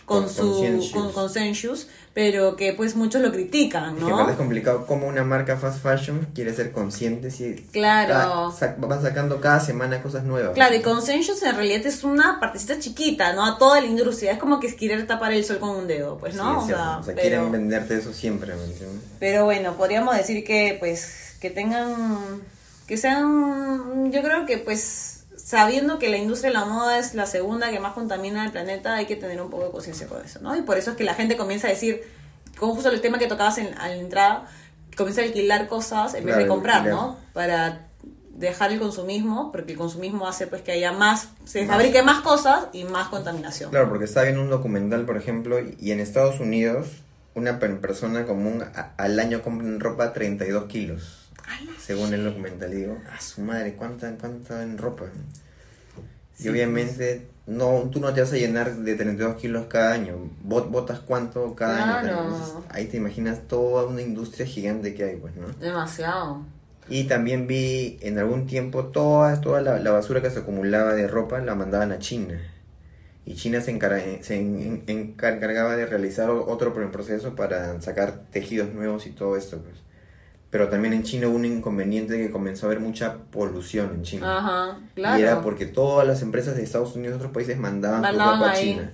con, 0.05 0.25
Con 0.25 0.29
su 0.33 0.91
con 0.93 1.13
Conscientious, 1.13 1.87
pero 2.13 2.57
que 2.57 2.73
pues 2.75 2.97
muchos 2.97 3.23
lo 3.23 3.31
critican, 3.33 3.97
Es 3.97 4.05
que 4.05 4.11
en 4.11 4.17
verdad 4.17 4.27
es 4.27 4.33
¿no? 4.33 4.39
complicado 4.39 4.87
cómo 4.87 5.07
una 5.07 5.25
marca 5.25 5.57
fast 5.57 5.83
fashion 5.83 6.27
quiere 6.35 6.53
ser 6.55 6.73
consciente 6.73 7.31
si 7.31 7.55
Claro. 7.73 8.53
cada- 8.59 8.77
va 8.77 9.01
sacando 9.01 9.41
cada 9.41 9.61
semana 9.61 10.03
cosas 10.03 10.25
nuevas. 10.25 10.53
Claro, 10.55 10.75
y 10.75 10.83
Conscientious 10.83 11.43
en 11.43 11.55
realidad 11.57 11.87
es 11.87 12.03
una 12.05 12.39
partecita 12.41 12.79
chiquita, 12.79 13.33
¿no? 13.33 13.45
A 13.47 13.57
toda 13.59 13.81
la 13.81 13.87
industria, 13.87 14.33
es 14.33 14.39
como 14.39 14.59
que 14.61 14.67
es 14.67 14.75
querer 14.75 15.07
tapar 15.07 15.33
el 15.33 15.45
sol 15.45 15.59
con 15.59 15.71
un 15.71 15.87
dedo, 15.87 16.19
pues, 16.19 16.35
¿no? 16.35 16.63
o 16.63 16.67
sea, 16.67 16.99
O 16.99 17.03
sea, 17.05 17.15
pero- 17.15 17.21
quieren 17.21 17.53
venderte 17.53 17.97
eso 17.97 18.13
siempre, 18.13 18.55
¿me 18.55 18.65
entiendes? 18.65 19.03
Pero 19.21 19.45
bueno, 19.45 19.75
podríamos 19.77 20.17
decir 20.17 20.45
que 20.45 20.77
pues 20.81 21.37
que 21.41 21.51
tengan 21.51 21.95
que 22.87 22.97
sean 22.97 24.11
yo 24.13 24.23
creo 24.23 24.45
que 24.47 24.59
pues 24.59 25.12
sabiendo 25.53 25.99
que 25.99 26.09
la 26.09 26.17
industria 26.17 26.51
de 26.51 26.59
la 26.59 26.65
moda 26.65 26.99
es 26.99 27.15
la 27.15 27.27
segunda 27.27 27.71
que 27.71 27.79
más 27.79 27.93
contamina 27.93 28.43
el 28.47 28.53
planeta, 28.53 28.95
hay 28.95 29.05
que 29.05 29.17
tener 29.17 29.41
un 29.43 29.51
poco 29.51 29.67
de 29.67 29.71
conciencia 29.71 30.07
con 30.09 30.25
eso, 30.25 30.41
¿no? 30.41 30.57
Y 30.57 30.63
por 30.63 30.79
eso 30.79 30.93
es 30.93 30.97
que 30.97 31.05
la 31.05 31.13
gente 31.13 31.37
comienza 31.37 31.67
a 31.67 31.71
decir, 31.71 32.01
como 32.59 32.75
justo 32.75 32.89
el 32.89 33.03
tema 33.03 33.19
que 33.19 33.27
tocabas 33.27 33.59
en, 33.59 33.75
a 33.79 33.89
la 33.89 33.97
entrada, 33.97 34.47
comienza 34.97 35.21
a 35.21 35.25
alquilar 35.25 35.69
cosas 35.69 36.15
en 36.15 36.25
vez 36.25 36.39
de 36.39 36.47
comprar, 36.47 36.77
alquilar. 36.79 36.97
¿no? 36.99 37.17
Para 37.35 37.87
dejar 38.35 38.73
el 38.73 38.81
consumismo, 38.81 39.53
porque 39.53 39.73
el 39.73 39.79
consumismo 39.79 40.27
hace 40.27 40.47
pues 40.47 40.63
que 40.63 40.73
haya 40.73 40.91
más, 40.93 41.29
se 41.45 41.61
Más. 41.67 41.77
fabrique 41.77 42.03
más 42.03 42.23
cosas 42.23 42.69
y 42.73 42.85
más 42.85 43.09
contaminación. 43.09 43.69
Claro, 43.71 43.91
porque 43.91 44.07
estaba 44.07 44.25
viendo 44.25 44.41
un 44.43 44.49
documental, 44.49 45.05
por 45.05 45.19
ejemplo, 45.19 45.59
y 45.61 45.91
en 45.93 46.01
Estados 46.01 46.41
Unidos 46.41 46.87
una 47.35 47.59
per- 47.59 47.79
persona 47.81 48.25
común 48.25 48.65
al 48.97 49.21
año 49.21 49.43
compra 49.43 49.67
en 49.67 49.81
ropa 49.81 50.13
32 50.15 50.65
kilos. 50.65 51.22
Según 51.81 52.15
el 52.15 52.25
documental, 52.25 52.73
y 52.73 52.77
digo, 52.77 52.99
a 53.13 53.21
su 53.21 53.41
madre, 53.43 53.75
¿cuánta, 53.75 54.11
cuánta 54.17 54.63
en 54.63 54.79
ropa? 54.79 55.07
Y 56.39 56.49
obviamente 56.49 57.29
no, 57.47 57.89
tú 57.93 58.01
no 58.01 58.13
te 58.15 58.21
vas 58.21 58.33
a 58.33 58.37
llenar 58.37 58.75
de 58.77 58.95
32 58.95 59.37
kilos 59.37 59.67
cada 59.69 59.93
año. 59.93 60.17
Bot, 60.43 60.71
botas 60.71 61.01
cuánto 61.01 61.55
cada 61.55 61.99
año. 61.99 62.09
Entonces, 62.25 62.55
ahí 62.71 62.87
te 62.87 62.97
imaginas 62.97 63.41
toda 63.49 63.87
una 63.87 64.03
industria 64.03 64.47
gigante 64.47 64.95
que 64.95 65.05
hay, 65.05 65.17
pues, 65.17 65.35
¿no? 65.37 65.49
Demasiado. 65.61 66.43
Y 66.89 67.05
también 67.05 67.47
vi 67.47 67.99
en 68.01 68.19
algún 68.19 68.47
tiempo 68.47 68.87
toda, 68.87 69.41
toda 69.41 69.61
la, 69.61 69.79
la 69.79 69.91
basura 69.93 70.21
que 70.21 70.31
se 70.31 70.41
acumulaba 70.41 70.95
de 70.95 71.07
ropa 71.07 71.39
la 71.41 71.55
mandaban 71.55 71.93
a 71.93 71.99
China. 71.99 72.41
Y 73.25 73.35
China 73.35 73.61
se, 73.61 73.71
encara- 73.79 74.03
se 74.23 74.37
en- 74.37 74.83
en- 74.87 74.99
encargaba 74.99 75.77
de 75.77 75.87
realizar 75.87 76.29
otro 76.31 76.75
pro- 76.75 76.91
proceso 76.91 77.37
para 77.37 77.81
sacar 77.81 78.25
tejidos 78.33 78.73
nuevos 78.75 79.07
y 79.07 79.11
todo 79.11 79.37
esto. 79.37 79.59
Pues. 79.59 79.77
Pero 80.53 80.69
también 80.69 80.93
en 80.95 81.03
China 81.03 81.27
hubo 81.29 81.37
un 81.37 81.47
inconveniente 81.47 82.17
que 82.19 82.31
comenzó 82.31 82.67
a 82.67 82.69
haber 82.69 82.79
mucha 82.81 83.17
polución 83.31 83.91
en 83.95 84.03
China. 84.03 84.37
Ajá, 84.39 84.79
claro. 84.95 85.19
Y 85.19 85.23
era 85.23 85.41
porque 85.41 85.65
todas 85.67 86.07
las 86.07 86.21
empresas 86.23 86.55
de 86.55 86.63
Estados 86.63 86.95
Unidos 86.95 87.15
y 87.15 87.17
otros 87.17 87.33
países 87.33 87.57
mandaban, 87.59 88.05
su 88.05 88.19
ropa 88.21 88.51
a. 88.51 88.55
China. 88.55 88.93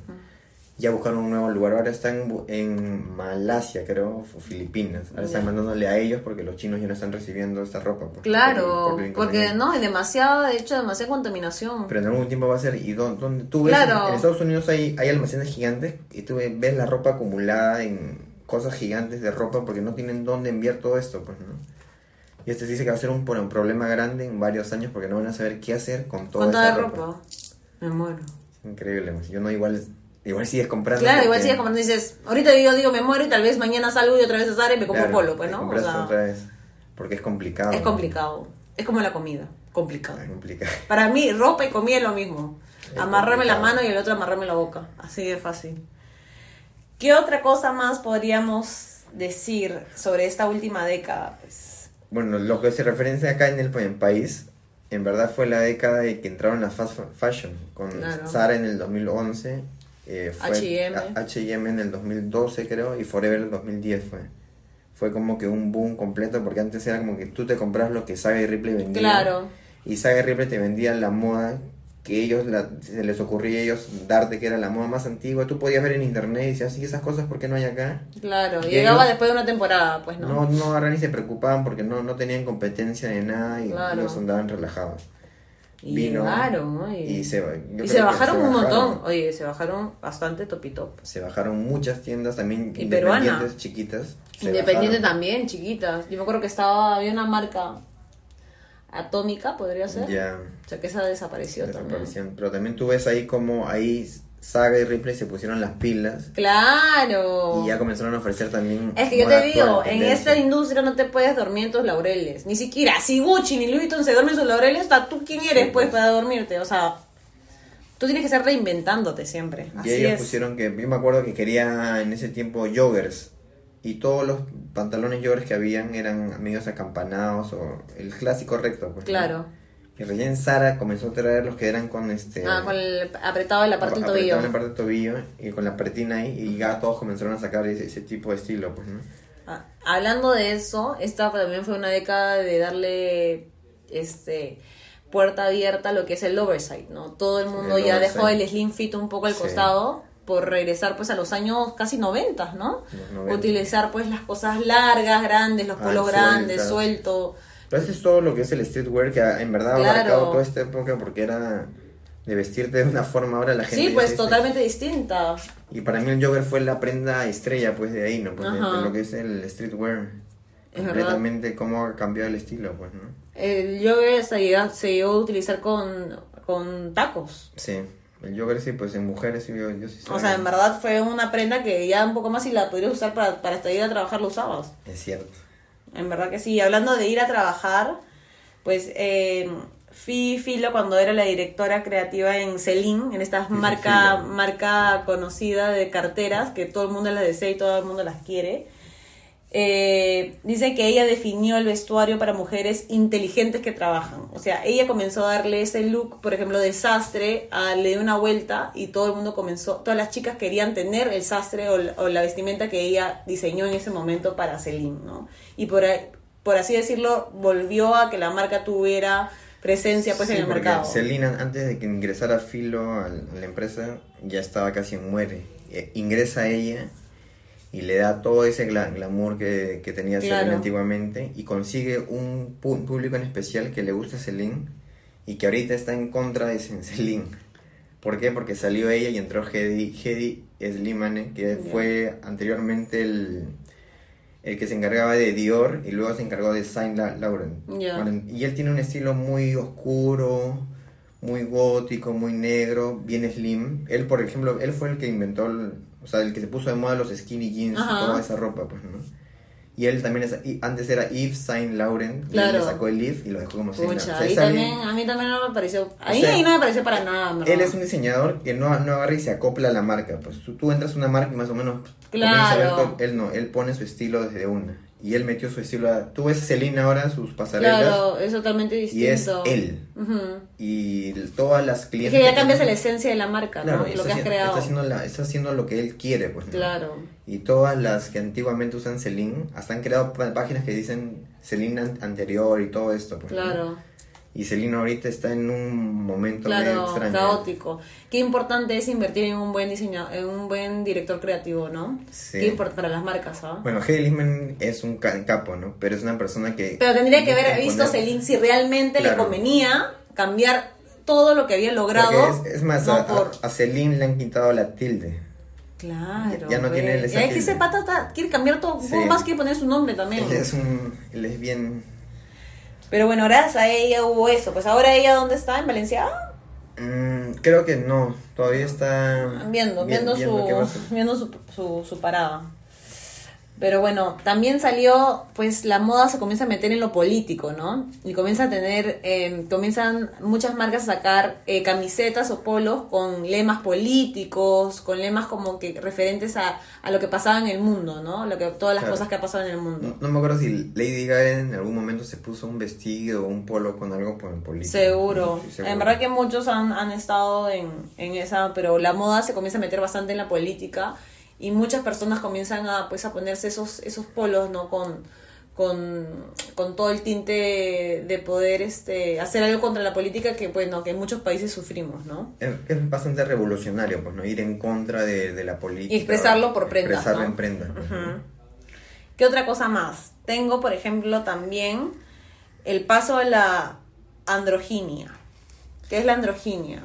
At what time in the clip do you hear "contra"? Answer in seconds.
236.11-236.47, 369.61-369.83, 374.61-375.05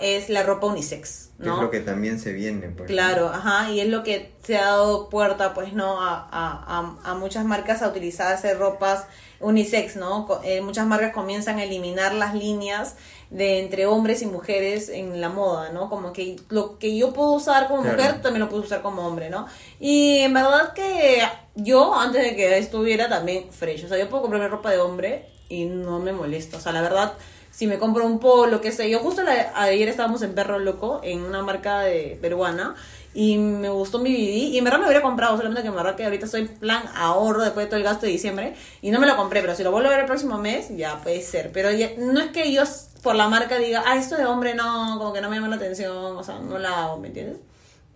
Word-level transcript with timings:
Es 0.00 0.28
la 0.28 0.44
ropa 0.44 0.68
unisex, 0.68 1.30
Que 1.40 1.46
¿no? 1.46 1.56
es 1.56 1.62
lo 1.62 1.70
que 1.70 1.80
también 1.80 2.20
se 2.20 2.32
viene, 2.32 2.68
pues. 2.68 2.86
Claro, 2.88 3.28
ajá, 3.28 3.70
y 3.70 3.80
es 3.80 3.88
lo 3.88 4.02
que 4.04 4.32
se 4.44 4.56
ha 4.56 4.66
dado 4.66 5.08
puerta, 5.08 5.52
pues, 5.52 5.72
¿no? 5.72 6.00
A, 6.00 6.28
a, 6.30 6.96
a, 7.04 7.10
a 7.10 7.14
muchas 7.14 7.44
marcas 7.44 7.82
a 7.82 7.88
utilizar 7.88 8.32
hacer 8.32 8.56
ropas 8.58 9.06
unisex, 9.40 9.96
¿no? 9.96 10.28
Eh, 10.44 10.60
muchas 10.60 10.86
marcas 10.86 11.12
comienzan 11.12 11.58
a 11.58 11.64
eliminar 11.64 12.14
las 12.14 12.34
líneas 12.34 12.94
de 13.30 13.60
entre 13.60 13.86
hombres 13.86 14.22
y 14.22 14.26
mujeres 14.26 14.88
en 14.88 15.20
la 15.20 15.28
moda, 15.28 15.70
¿no? 15.70 15.88
Como 15.90 16.12
que 16.12 16.36
lo 16.50 16.78
que 16.78 16.96
yo 16.96 17.12
puedo 17.12 17.32
usar 17.32 17.66
como 17.68 17.82
Claro. 17.82 17.96
mujer 17.96 18.22
también 18.22 18.40
lo 18.44 18.48
puedo 18.48 18.62
usar 18.62 18.82
como 18.82 19.06
hombre, 19.06 19.28
¿no? 19.30 19.46
Y 19.80 20.18
en 20.18 20.34
verdad 20.34 20.72
que 20.72 21.22
yo, 21.56 21.94
antes 21.94 22.22
de 22.22 22.36
que 22.36 22.58
estuviera 22.58 23.08
también 23.08 23.50
fresh, 23.50 23.84
o 23.86 23.88
sea, 23.88 23.98
yo 23.98 24.08
puedo 24.08 24.22
comprarme 24.22 24.48
ropa 24.48 24.70
de 24.70 24.78
hombre 24.78 25.26
y 25.48 25.64
no 25.64 25.98
me 26.00 26.12
molesta, 26.12 26.58
o 26.58 26.60
sea, 26.60 26.70
la 26.72 26.82
verdad 26.82 27.14
si 27.50 27.66
me 27.66 27.78
compro 27.78 28.04
un 28.06 28.18
polo, 28.18 28.60
qué 28.60 28.72
sé 28.72 28.88
yo. 28.90 29.00
Justo 29.00 29.22
la- 29.22 29.52
ayer 29.54 29.88
estábamos 29.88 30.22
en 30.22 30.34
Perro 30.34 30.58
Loco, 30.58 31.00
en 31.02 31.22
una 31.22 31.42
marca 31.42 31.80
de 31.80 32.18
peruana, 32.20 32.74
y 33.12 33.38
me 33.38 33.68
gustó 33.68 33.98
mi 33.98 34.12
BD, 34.12 34.36
y 34.54 34.58
en 34.58 34.64
verdad 34.64 34.78
me 34.78 34.84
hubiera 34.86 35.02
comprado, 35.02 35.36
solamente 35.36 35.62
que 35.62 35.68
en 35.68 35.74
verdad 35.74 35.96
que 35.96 36.04
ahorita 36.04 36.26
en 36.38 36.48
plan 36.48 36.84
ahorro 36.94 37.42
después 37.42 37.66
de 37.66 37.70
todo 37.70 37.76
el 37.78 37.82
gasto 37.84 38.06
de 38.06 38.12
diciembre, 38.12 38.54
y 38.82 38.90
no 38.92 39.00
me 39.00 39.06
lo 39.06 39.16
compré, 39.16 39.40
pero 39.40 39.54
si 39.56 39.62
lo 39.64 39.72
vuelvo 39.72 39.88
a 39.88 39.90
ver 39.90 40.00
el 40.00 40.06
próximo 40.06 40.38
mes, 40.38 40.68
ya 40.76 40.96
puede 41.02 41.20
ser. 41.22 41.50
Pero 41.52 41.70
ya- 41.72 41.90
no 41.98 42.20
es 42.20 42.30
que 42.30 42.52
yo 42.52 42.62
por 43.02 43.14
la 43.16 43.28
marca 43.28 43.58
diga, 43.58 43.82
ah, 43.86 43.96
esto 43.96 44.16
de 44.16 44.26
hombre 44.26 44.54
no, 44.54 44.96
como 44.98 45.12
que 45.12 45.20
no 45.20 45.28
me 45.28 45.36
llama 45.36 45.48
la 45.48 45.56
atención, 45.56 46.16
o 46.16 46.22
sea, 46.22 46.38
no 46.38 46.58
la 46.58 46.84
hago, 46.84 46.98
¿me 46.98 47.08
entiendes? 47.08 47.38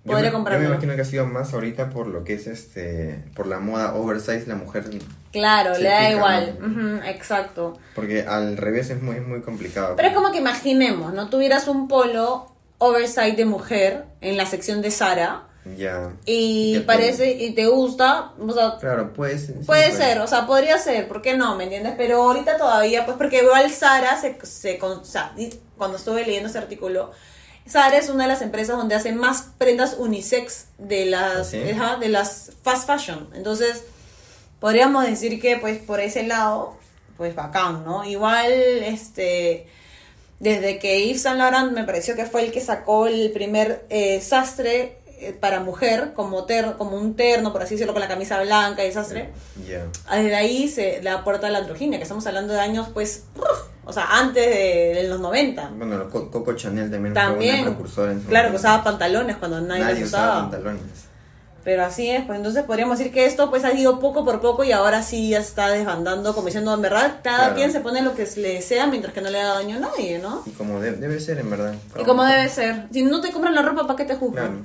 Yo 0.05 0.13
Podría 0.13 0.31
me, 0.33 0.39
yo 0.51 0.59
me 0.59 0.67
imagino 0.67 0.95
que 0.97 1.01
ha 1.01 1.05
sido 1.07 1.25
más 1.27 1.55
ahorita 1.55 1.89
por 1.89 2.07
lo 2.09 2.25
que 2.25 2.35
es 2.35 2.47
este. 2.47 3.25
Por 3.35 3.47
la 3.47 3.59
moda 3.59 3.95
oversize, 3.95 4.45
la 4.47 4.55
mujer. 4.55 4.85
Claro, 5.33 5.79
le 5.79 5.89
da 5.89 6.11
igual, 6.11 6.59
¿no? 6.61 6.67
Ujú, 6.99 7.05
exacto. 7.07 7.79
Porque 7.95 8.23
al 8.23 8.59
revés 8.59 8.91
es 8.91 9.01
muy, 9.03 9.21
muy 9.21 9.41
complicado. 9.41 9.97
Pero 9.97 10.09
es 10.09 10.15
como 10.15 10.31
que 10.31 10.39
imaginemos, 10.39 11.15
¿no? 11.15 11.31
Tuvieras 11.31 11.69
un 11.69 11.89
polo 11.89 12.53
oversight 12.79 13.35
de 13.37 13.47
mujer 13.47 14.05
en 14.21 14.37
la 14.37 14.45
sección 14.45 14.83
de 14.83 14.91
Sara. 14.91 15.45
Ya. 15.79 16.11
Y 16.27 16.75
te- 16.75 16.81
parece, 16.83 17.33
y 17.33 17.55
te 17.55 17.65
gusta, 17.67 18.33
o 18.39 18.53
sea, 18.53 18.77
Claro, 18.79 19.15
puede 19.15 19.39
ser. 19.39 19.57
sí, 19.61 19.65
Puede 19.65 19.87
pues. 19.89 19.97
ser, 19.97 20.19
o 20.19 20.27
sea, 20.27 20.47
podría 20.47 20.77
ser, 20.77 21.09
¿por 21.09 21.23
qué 21.23 21.35
no? 21.39 21.57
¿Me 21.57 21.65
entiendes? 21.65 21.95
Pero 21.97 22.23
ahorita 22.23 22.59
todavía, 22.59 23.07
pues 23.07 23.17
porque 23.17 23.39
igual 23.43 23.71
Sara 23.71 24.21
se, 24.21 24.37
se 24.45 24.79
o 24.83 25.03
sea, 25.03 25.33
cuando 25.79 25.97
estuve 25.97 26.27
leyendo 26.27 26.51
ese 26.51 26.59
artículo, 26.59 27.13
Sara 27.67 27.97
es 27.97 28.11
una 28.11 28.25
de 28.25 28.29
las 28.29 28.43
empresas 28.43 28.77
donde 28.77 28.95
hace 28.95 29.13
más 29.13 29.49
prendas 29.57 29.97
unisex 29.99 30.67
de 30.79 31.07
las, 31.07 31.53
de 31.53 32.09
las 32.09 32.53
fast 32.63 32.87
fashion. 32.87 33.31
Entonces, 33.35 33.85
podríamos 34.61 35.05
decir 35.05 35.41
que 35.41 35.57
pues 35.57 35.79
por 35.79 36.01
ese 36.01 36.25
lado, 36.25 36.77
pues 37.17 37.35
bacán, 37.35 37.85
¿no? 37.85 38.05
Igual, 38.05 38.53
este, 38.53 39.67
desde 40.41 40.79
que 40.79 41.07
Yves 41.09 41.23
Saint 41.23 41.39
Laurent 41.39 41.73
me 41.73 41.85
pareció 41.85 42.15
que 42.15 42.27
fue 42.27 42.45
el 42.45 42.53
que 42.53 42.61
sacó 42.61 43.07
el 43.07 43.33
primer 43.33 43.87
eh, 43.89 44.21
sastre 44.21 44.99
para 45.41 45.61
mujer, 45.61 46.13
como, 46.15 46.45
ter, 46.45 46.75
como 46.77 46.97
un 46.97 47.15
terno, 47.15 47.53
por 47.53 47.63
así 47.63 47.75
decirlo, 47.75 47.93
con 47.93 48.01
la 48.01 48.09
camisa 48.09 48.41
blanca 48.43 48.85
y 48.85 48.93
sastre. 48.93 49.31
Ya. 49.69 49.87
Ah, 50.07 50.17
Desde 50.17 50.35
ahí 50.35 50.69
se 50.69 51.03
la 51.03 51.25
puerta 51.25 51.47
de 51.47 51.53
la 51.53 51.59
androginia, 51.61 51.99
que 51.99 52.03
estamos 52.03 52.27
hablando 52.27 52.53
de 52.53 52.61
años, 52.61 52.89
pues, 52.93 53.25
o 53.85 53.93
sea, 53.93 54.07
antes 54.19 54.47
de, 54.47 54.93
de 55.03 55.09
los 55.09 55.21
90. 55.21 55.71
Bueno, 55.77 56.09
Coco 56.11 56.53
Chanel 56.55 56.91
también, 56.91 57.15
fue 57.15 57.23
También, 57.23 57.55
una 57.63 57.71
precursora 57.71 58.13
en 58.13 58.23
su 58.23 58.29
claro, 58.29 58.51
que 58.51 58.57
usaba 58.57 58.83
pantalones 58.85 59.37
cuando 59.37 59.61
nadie, 59.61 59.85
Nadie 59.85 60.05
usaba 60.05 60.27
usaba. 60.27 60.51
pantalones. 60.51 60.83
Pero 61.65 61.83
así 61.83 62.11
es, 62.11 62.23
pues 62.27 62.37
entonces 62.37 62.63
podríamos 62.65 62.99
decir 62.99 63.11
que 63.11 63.25
esto 63.25 63.49
pues 63.49 63.65
ha 63.65 63.73
ido 63.73 63.99
poco 63.99 64.23
por 64.23 64.43
poco 64.43 64.65
y 64.65 64.73
ahora 64.73 65.03
sí 65.03 65.31
ya 65.31 65.39
está 65.39 65.71
desbandando, 65.71 66.35
como 66.35 66.45
diciendo, 66.49 66.75
en 66.75 66.83
verdad, 66.83 67.21
cada 67.23 67.39
Claro. 67.39 67.55
quien 67.55 67.73
se 67.73 67.81
pone 67.81 68.03
lo 68.03 68.15
que 68.15 68.29
le 68.37 68.55
desea 68.57 68.87
mientras 68.87 69.15
que 69.15 69.23
no 69.23 69.31
le 69.31 69.41
haga 69.41 69.55
daño 69.55 69.79
a 69.79 69.81
nadie, 69.81 70.19
¿no? 70.19 70.43
Y 70.45 70.51
como 70.51 70.79
de- 70.79 70.93
debe 70.93 71.19
ser, 71.21 71.39
en 71.39 71.49
verdad. 71.49 71.75
Y 71.99 72.05
como 72.05 72.23
debe 72.23 72.51
ser. 72.51 72.85
Si 72.93 73.03
no 73.03 73.23
te 73.23 73.33
compran 73.33 73.55
la 73.55 73.63
ropa, 73.63 73.87
¿para 73.87 73.97
qué 73.97 74.05
te 74.05 74.15
juzgan? 74.17 74.45
Claro. 74.47 74.65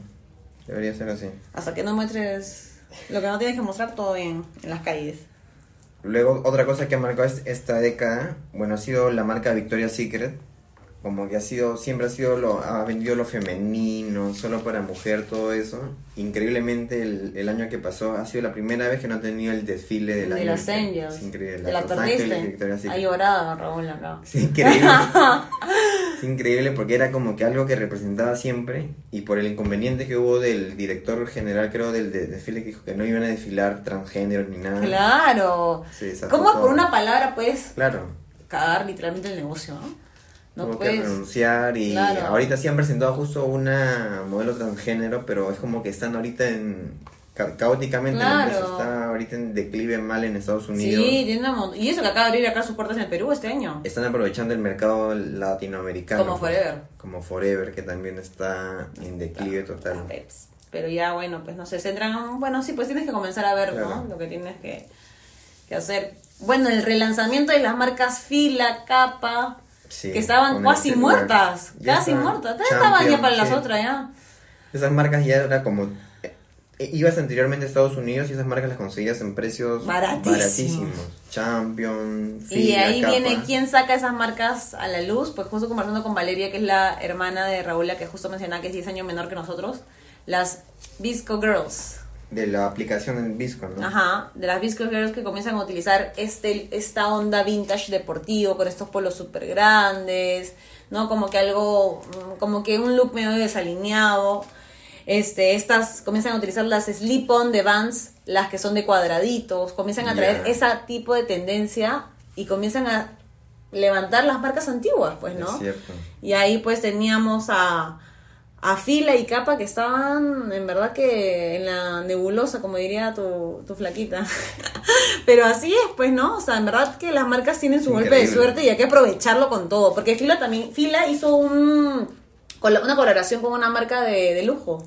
Debería 0.69 0.93
ser 0.93 1.09
así. 1.09 1.31
Hasta 1.53 1.73
que 1.73 1.81
no 1.83 1.95
muestres 1.95 2.75
lo 3.09 3.21
que 3.21 3.27
no 3.27 3.39
tienes 3.39 3.55
que 3.55 3.63
mostrar 3.63 3.95
todo 3.95 4.13
bien 4.13 4.45
en 4.61 4.69
las 4.69 4.81
calles. 4.81 5.17
Luego, 6.03 6.43
otra 6.45 6.65
cosa 6.67 6.87
que 6.87 6.93
ha 6.93 6.99
marcado 6.99 7.27
es- 7.27 7.41
esta 7.45 7.79
década, 7.79 8.37
bueno, 8.53 8.75
ha 8.75 8.77
sido 8.77 9.09
la 9.09 9.23
marca 9.23 9.51
Victoria's 9.53 9.93
Secret. 9.93 10.35
Como 11.01 11.29
que 11.29 11.37
ha 11.37 11.41
sido, 11.41 11.77
siempre 11.77 12.07
ha 12.07 12.09
sido 12.09 12.37
lo, 12.37 12.61
ha 12.61 12.83
vendido 12.83 13.15
lo 13.15 13.23
femenino, 13.23 14.33
solo 14.33 14.65
para 14.65 14.81
mujer, 14.81 15.25
todo 15.29 15.53
eso. 15.53 15.79
Increíblemente, 16.17 17.01
el, 17.01 17.31
el 17.37 17.47
año 17.47 17.69
que 17.69 17.77
pasó 17.77 18.17
ha 18.17 18.25
sido 18.25 18.43
la 18.43 18.51
primera 18.51 18.89
vez 18.89 18.99
que 18.99 19.07
no 19.07 19.15
ha 19.15 19.21
tenido 19.21 19.53
el 19.53 19.65
desfile 19.65 20.13
del 20.15 20.29
de 20.29 20.35
año. 20.35 20.45
las 20.45 20.67
Angels. 20.67 21.15
Es 21.15 21.23
increíble. 21.23 21.61
De 21.61 21.71
la 21.71 21.81
Los 21.81 21.91
Ángeles. 21.91 22.61
Ha 22.89 22.97
llorado 22.97 23.55
Raúl 23.55 23.87
acá. 23.89 24.19
Es 24.25 24.35
increíble. 24.35 24.89
es 26.17 26.23
increíble 26.25 26.71
porque 26.71 26.95
era 26.95 27.11
como 27.11 27.35
que 27.37 27.45
algo 27.45 27.65
que 27.65 27.75
representaba 27.77 28.35
siempre 28.35 28.89
y 29.11 29.21
por 29.21 29.39
el 29.39 29.47
inconveniente 29.47 30.05
que 30.05 30.17
hubo 30.17 30.39
del 30.39 30.75
director 30.75 31.25
general, 31.27 31.69
creo, 31.71 31.93
del 31.93 32.11
de- 32.11 32.27
desfile 32.27 32.59
que 32.61 32.67
dijo 32.71 32.83
que 32.83 32.93
no 32.95 33.05
iban 33.05 33.23
a 33.23 33.27
desfilar 33.27 33.85
transgénero 33.85 34.43
ni 34.49 34.57
nada. 34.57 34.81
Claro. 34.81 35.83
Desató 35.99 36.35
¿Cómo 36.35 36.51
todo. 36.51 36.61
por 36.63 36.71
una 36.71 36.91
palabra 36.91 37.35
puedes 37.35 37.71
Claro. 37.75 38.07
cagar 38.49 38.85
literalmente 38.85 39.29
el 39.29 39.37
negocio, 39.37 39.75
no? 39.75 40.08
No 40.59 40.71
Tuvo 40.71 40.79
que 40.79 40.91
renunciar 40.91 41.77
y 41.77 41.91
Claro. 41.91 42.27
ahorita 42.27 42.57
sí 42.57 42.67
han 42.67 42.75
presentado 42.75 43.13
justo 43.13 43.45
una 43.45 44.23
modelo 44.29 44.55
transgénero, 44.55 45.25
pero 45.25 45.51
es 45.51 45.57
como 45.57 45.81
que 45.81 45.89
están 45.89 46.15
ahorita 46.15 46.47
en 46.49 46.91
ca- 47.33 47.55
caóticamente 47.55 48.19
la 48.19 48.25
Claro. 48.25 48.41
empresa 48.51 48.65
está 48.71 49.05
ahorita 49.07 49.35
en 49.37 49.53
declive 49.53 49.97
mal 49.99 50.23
en 50.25 50.35
Estados 50.35 50.67
Unidos. 50.67 51.01
Sí, 51.03 51.23
tiene 51.25 51.39
una 51.39 51.53
mon- 51.53 51.75
Y 51.75 51.87
eso 51.89 52.01
que 52.01 52.07
acaba 52.09 52.25
de 52.25 52.31
abrir 52.33 52.47
acá 52.47 52.61
sus 52.63 52.75
puertas 52.75 52.97
en 52.97 53.03
el 53.03 53.09
Perú 53.09 53.31
este 53.31 53.47
año. 53.47 53.79
Están 53.85 54.03
aprovechando 54.03 54.53
el 54.53 54.59
mercado 54.59 55.15
latinoamericano. 55.15 56.25
Como 56.25 56.37
Forever. 56.37 56.81
Como 56.97 57.21
Forever, 57.21 57.73
que 57.73 57.81
también 57.81 58.17
está 58.19 58.87
en 59.01 59.17
declive 59.17 59.63
total. 59.63 60.03
Peps. 60.07 60.47
Pero 60.71 60.87
ya, 60.89 61.13
bueno, 61.13 61.41
pues 61.43 61.55
no 61.55 61.65
se 61.65 61.79
centran. 61.79 62.39
Bueno, 62.39 62.61
sí, 62.61 62.73
pues 62.73 62.87
tienes 62.87 63.05
que 63.05 63.11
comenzar 63.11 63.45
a 63.45 63.55
ver. 63.55 63.73
¿no? 63.73 64.05
Lo 64.09 64.17
que 64.17 64.27
tienes 64.27 64.57
que, 64.61 64.85
que 65.67 65.75
hacer. 65.75 66.13
Bueno, 66.41 66.69
el 66.69 66.83
relanzamiento 66.83 67.51
de 67.51 67.59
las 67.59 67.75
marcas 67.75 68.19
Fila, 68.19 68.85
Capa, 68.85 69.57
Sí, 69.89 70.11
que 70.13 70.19
estaban 70.19 70.63
casi 70.63 70.95
muertas. 70.95 71.73
Ya 71.79 71.95
Casi 71.97 72.11
está 72.11 72.23
muertas. 72.23 72.61
Estaban 72.61 73.09
ya 73.09 73.19
para 73.21 73.35
las 73.35 73.51
otras, 73.51 73.81
ya. 73.83 74.09
Esas 74.71 74.91
marcas 74.91 75.25
ya 75.25 75.35
era 75.37 75.63
como... 75.63 75.89
eh, 76.23 76.35
Ibas 76.93 77.17
anteriormente 77.17 77.65
a 77.65 77.67
Estados 77.67 77.97
Unidos 77.97 78.29
y 78.29 78.33
esas 78.33 78.45
marcas 78.45 78.69
las 78.69 78.77
conseguías 78.77 79.19
en 79.21 79.35
precios 79.35 79.85
Baratísimos. 79.85 80.37
baratísimos. 80.37 80.89
Champion, 81.29 82.37
Y 82.39 82.43
Fila, 82.55 82.83
ahí 82.85 83.01
Kappa. 83.01 83.17
viene 83.17 83.43
quién 83.45 83.67
saca 83.67 83.93
esas 83.95 84.13
marcas 84.13 84.73
a 84.73 84.87
la 84.87 85.01
luz, 85.01 85.31
pues 85.35 85.47
justo 85.47 85.67
conversando 85.67 86.01
con 86.03 86.13
Valeria, 86.15 86.51
que 86.51 86.57
es 86.57 86.63
la 86.63 86.93
hermana 87.01 87.45
de 87.47 87.61
Raúl, 87.63 87.85
la 87.87 87.97
que 87.97 88.07
justo 88.07 88.29
mencionaba 88.29 88.61
que 88.61 88.67
es 88.67 88.73
10 88.73 88.87
años 88.87 89.05
menor 89.07 89.27
que 89.29 89.35
nosotros, 89.35 89.81
las 90.25 90.59
Visco 90.99 91.39
Girls. 91.41 91.98
De 92.31 92.45
la 92.45 92.67
aplicación 92.67 93.17
en 93.17 93.37
Visco, 93.37 93.67
¿no? 93.67 93.85
Ajá, 93.87 94.31
de 94.35 94.45
las 94.45 94.61
Visco 94.61 94.83
Girls 94.87 95.13
que 95.13 95.23
comienzan 95.23 95.55
a 95.55 95.63
utilizar 95.63 96.13
este, 96.15 96.67
esta 96.71 97.07
onda 97.07 97.41
vintage 97.43 97.91
deportivo 97.91 98.55
con 98.55 98.67
estos 98.67 98.89
polos 98.89 99.15
súper 99.15 99.47
grandes, 99.47 100.53
¿no? 100.91 101.09
Como 101.09 101.29
que 101.29 101.39
algo, 101.39 102.01
mm, 102.03 102.37
como 102.39 102.61
que 102.61 102.77
un 102.79 102.95
look 102.95 103.13
medio 103.15 103.31
desalineado. 103.31 104.45
Este, 105.07 105.55
estas 105.55 106.01
comienzan 106.03 106.33
a 106.33 106.35
utilizar 106.35 106.65
las 106.65 106.85
slip-on 106.85 107.51
de 107.51 107.63
Vans, 107.63 108.11
las 108.27 108.49
que 108.49 108.59
son 108.59 108.75
de 108.75 108.85
cuadraditos, 108.85 109.73
comienzan 109.73 110.07
a 110.07 110.13
traer 110.13 110.43
Ya. 110.43 110.51
ese 110.51 110.65
tipo 110.85 111.15
de 111.15 111.23
tendencia 111.23 112.05
y 112.35 112.45
comienzan 112.45 112.85
a 112.85 113.17
levantar 113.71 114.23
las 114.25 114.39
marcas 114.39 114.67
antiguas, 114.69 115.15
pues, 115.19 115.35
¿no? 115.35 115.47
Es 115.51 115.59
cierto. 115.59 115.93
Y 116.21 116.33
ahí 116.33 116.59
pues 116.59 116.81
teníamos 116.81 117.45
a, 117.49 117.97
a 118.61 118.75
Fila 118.75 119.15
y 119.15 119.25
Capa 119.25 119.57
que 119.57 119.63
estaban 119.63 120.51
en 120.51 120.67
verdad 120.67 120.91
que 120.93 121.55
en 121.55 121.65
la 121.65 122.01
nebulosa, 122.01 122.59
como 122.61 122.77
diría 122.77 123.13
tu, 123.13 123.61
tu 123.65 123.75
flaquita. 123.75 124.25
Pero 125.25 125.45
así 125.45 125.71
es, 125.73 125.79
pues, 125.95 126.11
¿no? 126.11 126.37
O 126.37 126.41
sea, 126.41 126.57
en 126.57 126.65
verdad 126.65 126.97
que 126.97 127.11
las 127.11 127.27
marcas 127.27 127.59
tienen 127.59 127.83
su 127.83 127.91
golpe 127.91 128.15
de 128.15 128.27
suerte 128.27 128.63
y 128.63 128.69
hay 128.69 128.77
que 128.77 128.83
aprovecharlo 128.85 129.47
con 129.49 129.69
todo. 129.69 129.93
Porque 129.95 130.15
Fila 130.15 130.39
también, 130.39 130.71
Fila 130.73 131.07
hizo 131.07 131.35
un, 131.35 132.07
una 132.61 132.95
colaboración 132.95 133.41
con 133.41 133.53
una 133.53 133.69
marca 133.69 134.01
de, 134.01 134.33
de 134.33 134.43
lujo. 134.43 134.83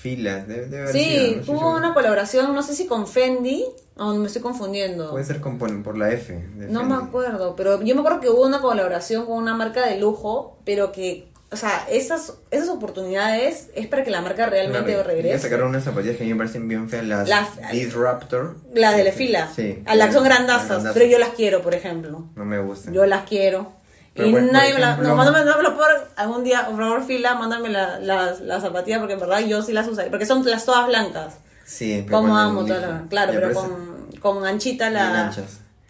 Filas, 0.00 0.46
debe, 0.46 0.66
debe 0.66 0.82
haber 0.82 0.92
Sí, 0.94 1.00
sido, 1.00 1.36
no 1.40 1.42
tuvo 1.44 1.76
una 1.76 1.92
colaboración, 1.94 2.54
no 2.54 2.62
sé 2.62 2.74
si 2.76 2.86
con 2.86 3.08
Fendi, 3.08 3.64
o 3.96 4.14
me 4.14 4.28
estoy 4.28 4.42
confundiendo. 4.42 5.10
Puede 5.10 5.24
ser 5.24 5.40
con, 5.40 5.58
por, 5.58 5.82
por 5.82 5.98
la 5.98 6.12
F. 6.12 6.32
de 6.32 6.68
No 6.68 6.80
Fendi. 6.80 6.94
me 6.94 7.02
acuerdo, 7.02 7.56
pero 7.56 7.82
yo 7.82 7.94
me 7.96 8.00
acuerdo 8.02 8.20
que 8.20 8.30
hubo 8.30 8.46
una 8.46 8.60
colaboración 8.60 9.26
con 9.26 9.36
una 9.38 9.54
marca 9.54 9.84
de 9.86 9.98
lujo, 9.98 10.56
pero 10.64 10.92
que, 10.92 11.27
o 11.50 11.56
sea, 11.56 11.86
esas, 11.90 12.34
esas 12.50 12.68
oportunidades 12.68 13.68
es 13.74 13.86
para 13.86 14.04
que 14.04 14.10
la 14.10 14.20
marca 14.20 14.46
realmente 14.46 14.92
y 14.92 14.96
regrese. 15.02 15.38
sacaron 15.38 15.68
unas 15.68 15.84
zapatillas 15.84 16.16
que 16.16 16.24
a 16.24 16.26
mí 16.26 16.32
me 16.34 16.38
parecen 16.38 16.68
bien 16.68 16.88
feas, 16.90 17.04
las, 17.06 17.28
Las- 17.28 17.70
Disruptor. 17.72 18.56
Las 18.74 18.96
de 18.96 19.04
la 19.04 19.12
fila. 19.12 19.48
Sí. 19.54 19.82
A 19.86 19.94
las 19.94 20.12
son 20.12 20.24
Las 20.24 20.32
grandazas, 20.36 20.84
pero 20.92 21.06
yo 21.06 21.18
las 21.18 21.30
quiero, 21.30 21.62
por 21.62 21.74
ejemplo. 21.74 22.26
No 22.36 22.44
me 22.44 22.58
gustan. 22.60 22.92
Yo 22.92 23.06
las 23.06 23.24
quiero. 23.24 23.72
Pero 24.14 24.28
y 24.28 24.32
nadie 24.32 24.74
me 24.74 24.80
la... 24.80 24.94
ejemplo- 24.96 25.08
No, 25.08 25.16
mándame, 25.16 25.38
mándamelo 25.38 25.76
por 25.76 25.86
algún 26.16 26.42
día, 26.44 26.66
por 26.66 26.76
favor, 26.76 27.04
fila, 27.06 27.34
mándame 27.36 27.68
la- 27.68 27.98
las 28.00 28.40
las 28.40 28.62
zapatillas, 28.62 28.98
porque 28.98 29.14
en 29.14 29.20
verdad 29.20 29.40
yo 29.40 29.62
sí 29.62 29.72
las 29.72 29.86
usaría. 29.88 30.10
Porque 30.10 30.26
son 30.26 30.44
las 30.44 30.64
todas 30.64 30.86
blancas. 30.86 31.34
Sí, 31.64 32.02
pero 32.06 32.18
Como 32.18 32.36
amo, 32.36 32.64
todas 32.64 32.82
las- 32.82 33.08
Claro, 33.08 33.32
Ya, 33.32 33.40
pero 33.40 33.54
con, 33.54 34.08
con 34.20 34.44
anchita 34.46 34.90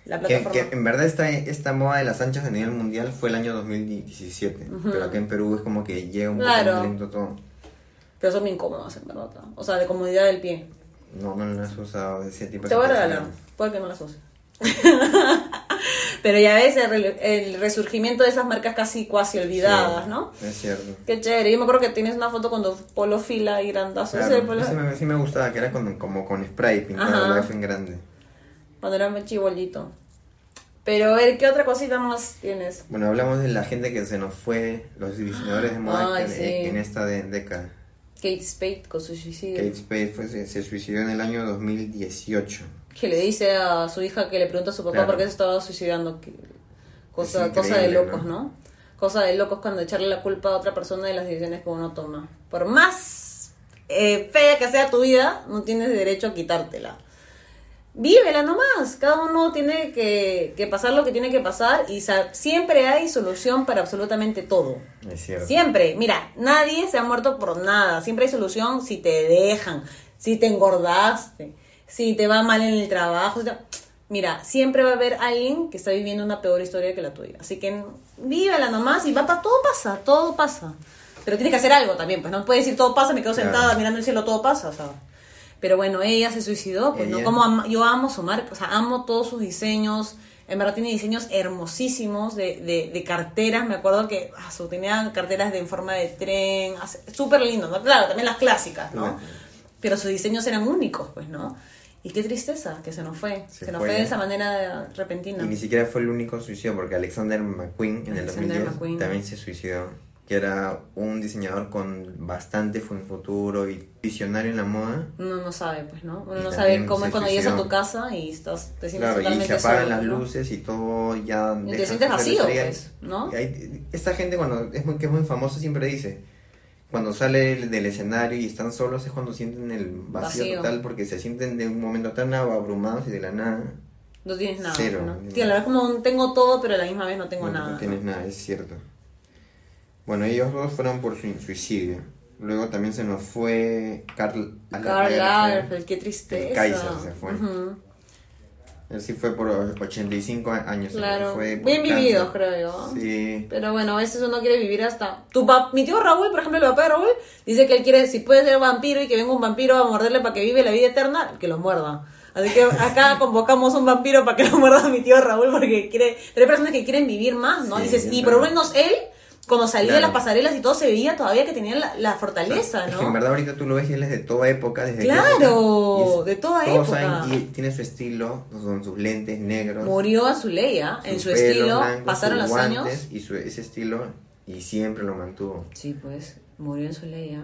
la, 0.09 0.21
Que, 0.21 0.69
en 0.73 0.85
verdad 0.85 1.05
esta, 1.05 1.29
esta 1.31 1.73
moda 1.73 1.99
de 1.99 2.05
las 2.05 2.21
anchas 2.21 2.45
a 2.45 2.51
nivel 2.51 2.71
mundial 2.71 3.13
fue 3.13 3.29
el 3.29 3.35
año 3.35 3.55
2017. 3.55 4.69
Pero 4.83 5.05
acá 5.05 5.19
en 5.19 5.29
Perú 5.29 5.55
es 5.57 5.61
como 5.61 5.85
que 5.85 6.09
llega 6.09 6.31
un 6.31 6.39
Claro. 6.39 6.73
poco 6.73 6.83
lento 6.85 7.09
todo. 7.09 7.37
Pero 8.21 8.33
son 8.33 8.45
bien 8.45 8.57
cómodas, 8.57 8.97
en 8.97 9.07
verdad. 9.07 9.29
O 9.55 9.63
sea, 9.63 9.77
de 9.77 9.87
comodidad 9.87 10.25
del 10.25 10.41
pie. 10.41 10.67
No, 11.21 11.37
no 11.37 11.45
las 11.55 11.77
he 11.77 11.81
usado 11.81 12.23
de 12.23 12.31
ese 12.31 12.47
tipo 12.47 12.69
Te 12.69 12.75
voy 12.75 12.87
a 12.87 12.89
regalar. 12.89 13.23
Puede 13.57 13.73
que 13.73 13.81
no 13.81 13.87
las 13.87 14.01
use. 14.01 14.17
Pero 16.23 16.39
ya 16.39 16.57
ves 16.57 16.77
el, 16.77 17.61
resurgimiento 17.61 18.25
de 18.25 18.31
esas 18.31 18.45
marcas 18.45 18.75
casi 18.75 19.07
cuasi 19.07 19.39
olvidadas, 19.39 20.05
Sí, 20.05 20.11
¿no? 20.11 20.33
Es 20.43 20.55
cierto. 20.61 20.97
Qué 21.07 21.21
chévere. 21.21 21.53
Yo 21.53 21.59
me 21.59 21.65
acuerdo 21.65 21.81
que 21.81 21.91
tienes 21.91 22.17
una 22.17 22.29
foto 22.31 22.51
con 22.51 22.63
tu 22.63 22.77
polo 22.95 23.21
fila 23.21 23.63
y 23.63 23.71
grandazo. 23.71 24.17
Claro, 24.17 24.35
Ese 24.37 24.45
polo- 24.45 24.63
ese 24.63 24.75
me, 24.75 24.97
sí 24.97 25.05
me 25.05 25.15
gustaba, 25.15 25.53
que 25.53 25.59
era 25.59 25.71
con, 25.71 25.95
como 25.97 26.25
con 26.27 26.45
spray 26.45 26.85
pintado 26.87 27.37
en 27.51 27.61
grande. 27.61 27.99
Cuando 28.81 28.97
era 28.97 29.09
muy 29.11 29.25
chibolito. 29.25 29.91
Pero 30.85 31.13
a 31.13 31.17
ver, 31.17 31.37
¿qué 31.37 31.47
otra 31.47 31.65
cosita 31.65 31.99
más 31.99 32.37
tienes? 32.41 32.85
Bueno, 32.89 33.09
hablamos 33.09 33.41
de 33.41 33.49
la 33.49 33.65
gente 33.65 33.93
que 33.93 34.07
se 34.07 34.17
nos 34.19 34.35
fue, 34.35 34.87
los 34.99 35.19
diseñadores 35.19 35.73
de 35.73 35.79
moda 35.79 36.15
Ay, 36.17 36.25
en, 36.25 36.31
sí. 36.31 36.43
en 36.45 36.77
esta 36.79 37.05
de- 37.05 37.25
década. 37.25 37.71
Kate 38.17 38.43
Spade 38.43 38.83
con 38.89 39.01
su 39.01 39.15
suicidio. 39.15 39.57
Kate 39.59 39.75
Spade 39.77 40.09
fue, 40.09 40.29
se, 40.29 40.47
se 40.47 40.63
suicidó 40.63 41.01
en 41.03 41.11
el 41.11 41.21
año 41.21 41.45
2018. 41.47 42.65
Que 42.99 43.07
le 43.09 43.21
dice 43.21 43.53
a 43.55 43.89
su 43.89 44.03
hija 44.03 44.29
que 44.31 44.39
le 44.39 44.47
pregunta 44.47 44.71
a 44.71 44.75
su 44.75 44.83
papá 44.83 44.93
Claro. 44.93 45.07
por 45.09 45.17
qué 45.19 45.25
se 45.25 45.31
estaba 45.31 45.61
suicidando. 45.61 46.21
Cosa, 47.13 47.47
Es 47.47 47.53
cosa 47.53 47.77
de 47.79 47.91
locos, 47.91 48.25
¿no? 48.25 48.43
¿no? 48.45 48.53
Cosa 48.99 49.23
de 49.23 49.37
locos 49.37 49.61
cuando 49.61 49.83
echarle 49.83 50.09
la 50.09 50.23
culpa 50.23 50.49
a 50.49 50.57
otra 50.57 50.75
persona 50.75 51.07
de 51.07 51.15
las 51.15 51.27
decisiones 51.27 51.63
que 51.63 51.69
uno 51.69 51.93
toma. 51.93 52.29
Por 52.51 52.65
más 52.65 53.53
eh, 53.89 54.29
fea 54.33 54.59
que 54.59 54.69
sea 54.69 54.91
tu 54.91 55.03
vida, 55.03 55.45
no 55.49 55.63
tienes 55.63 55.89
derecho 55.91 56.29
a 56.29 56.35
quitártela. 56.35 56.97
Vívela 57.95 58.43
nomás. 58.43 58.97
Cada 58.99 59.23
uno 59.23 59.53
tiene 59.53 59.93
que, 59.93 60.55
que 60.57 60.67
pasar 60.67 60.93
lo 60.93 61.05
que 61.05 61.13
tiene 61.13 61.31
que 61.31 61.41
pasar 61.41 61.87
y 61.91 62.03
siempre 62.33 62.89
hay 62.89 63.09
solución 63.09 63.67
para 63.67 63.81
absolutamente 63.81 64.43
todo. 64.43 64.77
Es 65.11 65.21
cierto. 65.23 65.47
Siempre. 65.47 65.95
Mira, 65.97 66.33
nadie 66.37 66.89
se 66.89 66.99
ha 66.99 67.03
muerto 67.03 67.39
por 67.39 67.57
nada. 67.59 68.01
Siempre 68.03 68.27
hay 68.27 68.31
solución 68.31 68.83
si 68.85 68.99
te 68.99 69.25
dejan, 69.29 69.83
si 70.17 70.37
te 70.37 70.47
engordaste, 70.47 71.55
si 71.87 72.15
te 72.15 72.27
va 72.29 72.43
mal 72.43 72.63
en 72.63 72.75
el 72.75 72.89
trabajo. 72.89 73.41
o 73.41 73.43
sea, 73.43 73.61
mira, 74.09 74.43
siempre 74.45 74.83
va 74.85 74.91
a 74.91 74.95
haber 74.95 75.15
alguien 75.15 75.71
que 75.71 75.77
está 75.77 75.91
viviendo 75.91 76.25
una 76.25 76.41
peor 76.41 76.61
historia 76.63 76.95
que 76.95 77.03
la 77.03 77.13
tuya. 77.15 77.37
Así 77.41 77.59
que 77.59 77.83
vívela 78.17 78.71
nomás 78.71 79.07
y 79.07 79.13
va 79.13 79.27
pa- 79.27 79.43
todo 79.43 79.61
pasa, 79.63 79.99
todo 80.05 80.37
pasa. 80.37 80.75
Pero 81.25 81.37
tienes 81.37 81.51
que 81.53 81.57
hacer 81.59 81.73
algo 81.73 81.93
también, 81.95 82.23
pues 82.23 82.33
no 82.33 82.45
puedes 82.45 82.65
decir 82.65 82.77
todo 82.79 82.95
pasa, 82.95 83.13
me 83.13 83.21
quedo 83.23 83.35
Claro. 83.35 83.51
sentada 83.51 83.75
mirando 83.75 83.99
el 83.99 84.05
cielo, 84.05 84.25
todo 84.25 84.41
pasa, 84.41 84.69
o 84.69 84.73
sea. 84.73 84.87
Pero 85.61 85.77
bueno, 85.77 86.03
ella 86.03 86.31
se 86.31 86.41
suicidó, 86.43 86.95
pues 86.95 87.09
no 87.09 87.23
como 87.25 87.43
ama- 87.43 87.67
yo 87.69 87.83
amo 87.85 88.09
su 88.11 88.23
marca, 88.23 88.49
o 88.53 88.55
sea, 88.55 88.69
amo 88.69 89.05
todos 89.05 89.29
sus 89.29 89.41
diseños. 89.41 90.17
En 90.47 90.59
verdad 90.59 90.73
tiene 90.75 90.91
diseños 90.91 91.27
hermosísimos 91.31 92.35
de, 92.37 92.57
de, 92.63 92.91
de 92.93 93.05
carteras. 93.05 93.67
Me 93.69 93.75
acuerdo 93.75 94.09
que 94.09 94.31
ah, 94.39 94.51
su, 94.51 94.69
tenían 94.69 95.11
carteras 95.11 95.53
de 95.53 95.59
en 95.59 95.67
forma 95.67 95.95
de 95.95 96.07
tren, 96.09 96.75
súper 97.13 97.41
lindo, 97.43 97.69
¿no? 97.69 97.83
Claro, 97.83 98.07
también 98.09 98.27
las 98.27 98.37
clásicas, 98.37 98.95
¿no? 98.95 99.03
Claro. 99.03 99.19
Pero 99.81 99.97
sus 99.97 100.11
diseños 100.11 100.47
eran 100.47 100.67
únicos, 100.67 101.09
pues, 101.13 101.29
¿no? 101.29 101.57
Y 102.03 102.11
qué 102.11 102.23
tristeza 102.23 102.79
que 102.83 102.93
se 102.93 103.03
nos 103.03 103.19
fue. 103.19 103.45
Se, 103.51 103.67
Se 103.67 103.73
nos 103.73 103.81
fue. 103.81 103.91
de 103.93 104.03
esa 104.03 104.17
manera 104.17 104.89
repentina. 104.97 105.43
Y 105.45 105.49
ni 105.49 105.57
siquiera 105.57 105.85
fue 105.85 106.01
el 106.01 106.09
único 106.09 106.41
suicidio, 106.41 106.75
porque 106.77 106.95
Alexander 106.95 107.41
McQueen 107.43 108.05
en 108.07 108.13
el 108.17 108.19
Alexander 108.21 108.65
2010 108.65 108.65
McQueen. 108.73 108.99
también 108.99 109.25
se 109.25 109.37
suicidó, 109.37 109.91
que 110.29 110.35
era 110.35 110.81
un 110.95 111.23
diseñador 111.23 111.71
con 111.71 112.15
bastante 112.27 112.81
fu- 112.83 112.99
futuro 113.09 113.67
y 113.71 113.89
visionario 114.03 114.51
en 114.51 114.59
la 114.59 114.65
moda. 114.65 115.07
Uno 115.19 115.37
no 115.37 115.51
sabe, 115.51 115.85
pues, 115.85 116.05
¿no? 116.05 116.23
Uno 116.29 116.39
Y 116.41 116.45
no 116.45 116.53
sabe 116.53 116.85
cómo 116.85 117.07
es 117.07 117.11
cuando 117.11 117.31
llegas 117.31 117.47
a 117.47 117.57
tu 117.57 117.67
casa 117.67 118.15
y 118.15 118.29
estás, 118.31 118.73
te 118.79 118.91
sientes 118.91 119.09
Claro, 119.09 119.21
y 119.21 119.25
totalmente 119.25 119.59
se 119.59 119.67
apagan 119.67 119.85
solo, 119.85 119.97
las 119.97 120.05
¿no? 120.05 120.19
luces 120.19 120.53
y 120.53 120.59
todo 120.59 121.17
ya... 121.17 121.59
Y 121.67 121.71
te 121.71 121.87
sientes 121.87 122.11
vacío, 122.11 122.45
pues, 122.45 122.91
¿no? 123.01 123.33
Y 123.33 123.37
hay- 123.37 123.87
esta 123.91 124.15
gente 124.15 124.37
cuando 124.37 124.71
es 124.71 124.85
muy, 124.85 124.97
que 124.97 125.07
es 125.07 125.13
muy 125.13 125.25
famosa 125.25 125.59
siempre 125.59 125.87
dice, 125.87 126.21
cuando 126.91 127.15
sale 127.15 127.67
del 127.67 127.87
escenario 127.87 128.39
y 128.39 128.45
están 128.45 128.71
solos 128.71 129.07
es 129.07 129.13
cuando 129.13 129.33
sienten 129.33 129.71
el 129.71 129.87
vacío, 130.09 130.43
Vacío. 130.45 130.57
total 130.59 130.83
porque 130.83 131.07
se 131.07 131.19
sienten 131.19 131.57
de 131.57 131.69
un 131.69 131.81
momento 131.81 132.13
tan 132.13 132.35
abrumados 132.35 133.07
y 133.09 133.11
de 133.13 133.21
la 133.21 133.33
nada. 133.33 133.65
No 134.27 134.37
tienes 134.37 134.61
nada, 134.61 134.75
Cero. 134.77 135.01
¿no? 135.07 135.15
La 135.15 135.21
verdad 135.37 135.59
es 135.59 135.65
como 135.65 135.83
un 135.89 136.03
tengo 136.03 136.35
todo, 136.35 136.61
pero 136.61 136.75
a 136.75 136.77
la 136.77 136.85
misma 136.85 137.07
vez 137.07 137.17
no 137.17 137.29
tengo 137.31 137.47
no, 137.47 137.53
nada. 137.55 137.71
no 137.73 137.79
tienes 137.79 138.03
nada, 138.03 138.27
es 138.27 138.35
cierto. 138.37 138.75
Bueno, 140.09 140.25
ellos 140.25 140.53
dos 140.55 140.73
fueron 140.73 141.01
por 141.03 141.15
su 141.21 141.33
suicidio. 141.39 142.01
Luego 142.41 142.69
también 142.69 142.95
se 142.95 143.05
nos 143.05 143.23
fue 143.23 144.05
Karl 144.17 144.59
Lagerfeld, 144.71 145.85
qué 145.85 145.97
tristeza. 145.99 146.49
El 146.49 146.55
Kaiser 146.55 146.91
se 147.03 147.11
fue. 147.13 147.35
Ujú. 147.35 147.77
Él 148.89 149.03
sí 149.03 149.13
fue 149.13 149.37
por 149.37 149.51
85 149.51 150.51
años. 150.51 150.95
Claro, 150.95 151.35
fue 151.35 151.57
bien 151.57 151.83
vividos, 151.83 152.31
creo 152.33 152.59
yo. 152.59 152.91
Sí. 152.95 153.47
Pero 153.51 153.73
bueno, 153.73 153.93
a 153.93 153.97
veces 153.97 154.23
uno 154.23 154.41
quiere 154.41 154.59
vivir 154.59 154.83
hasta... 154.83 155.25
Tu 155.31 155.45
pap- 155.45 155.75
Mi 155.75 155.85
tío 155.85 156.01
Raúl, 156.03 156.31
por 156.31 156.41
ejemplo, 156.41 156.59
el 156.59 156.67
papá 156.71 156.85
de 156.85 156.89
Raúl, 156.89 157.09
dice 157.45 157.67
que 157.67 157.77
él 157.77 157.83
quiere, 157.83 158.07
si 158.07 158.21
puede 158.21 158.45
ser 158.47 158.59
vampiro 158.59 159.03
y 159.03 159.07
que 159.09 159.17
venga 159.17 159.31
un 159.31 159.43
vampiro 159.43 159.77
a 159.77 159.85
morderle 159.91 160.21
para 160.21 160.33
que 160.33 160.41
vive 160.41 160.63
la 160.63 160.71
vida 160.71 160.87
eterna, 160.87 161.37
que 161.39 161.49
lo 161.49 161.59
muerda. 161.59 162.07
Así 162.33 162.49
que 162.49 162.63
acá 162.65 163.17
convocamos 163.19 163.75
un 163.75 163.85
vampiro 163.85 164.25
para 164.25 164.39
que 164.39 164.45
lo 164.49 164.59
muerda 164.59 164.87
a 164.87 164.89
mi 164.89 165.03
tío 165.03 165.21
Raúl 165.21 165.51
porque 165.51 165.91
quiere... 165.91 166.17
Pero 166.33 166.45
hay 166.45 166.49
personas 166.49 166.73
que 166.73 166.85
quieren 166.85 167.07
vivir 167.07 167.35
más, 167.35 167.67
¿no? 167.69 167.77
Sí, 167.77 167.83
Dices, 167.83 168.09
y 168.11 168.23
por 168.23 168.33
lo 168.35 168.41
menos 168.41 168.73
él, 168.75 168.93
cuando 169.49 169.67
salía 169.67 169.95
de 169.95 169.99
Claro. 169.99 170.13
las 170.13 170.23
pasarelas 170.23 170.55
y 170.55 170.61
todo, 170.61 170.75
se 170.75 170.87
veía 170.87 171.17
todavía 171.17 171.45
que 171.47 171.53
tenía 171.53 171.75
la, 171.77 171.95
la 171.97 172.15
fortaleza, 172.15 172.87
¿no? 172.87 172.99
que 172.99 173.05
en 173.07 173.13
verdad 173.15 173.31
ahorita 173.31 173.57
tú 173.57 173.67
lo 173.67 173.77
ves 173.77 173.89
y 173.91 173.95
él 173.95 174.03
es 174.03 174.11
de 174.11 174.19
toda 174.19 174.49
época, 174.49 174.85
desde 174.85 175.03
Claro, 175.05 176.21
es- 176.21 176.25
de 176.27 176.37
toda 176.37 176.65
todos 176.65 176.89
época. 176.89 177.01
saben, 177.23 177.35
y 177.35 177.41
tiene 177.47 177.71
su 177.75 177.83
estilo, 177.83 178.45
con 178.53 178.85
sus 178.85 178.99
lentes 178.99 179.39
negros. 179.41 179.85
Murió 179.85 180.27
a 180.27 180.35
su 180.35 180.49
leia, 180.49 181.01
en 181.05 181.19
su 181.19 181.31
pelo 181.31 181.37
estilo, 181.41 181.79
blanco, 181.81 182.05
pasaron 182.05 182.39
los 182.39 182.53
años. 182.53 182.87
Y 183.11 183.21
su, 183.21 183.35
ese 183.37 183.63
estilo, 183.63 184.07
y 184.47 184.61
siempre 184.61 185.03
lo 185.05 185.15
mantuvo. 185.15 185.65
Sí, 185.75 185.95
pues, 186.01 186.37
murió 186.59 186.87
en 186.87 186.95
su 186.95 187.07
leia. 187.07 187.43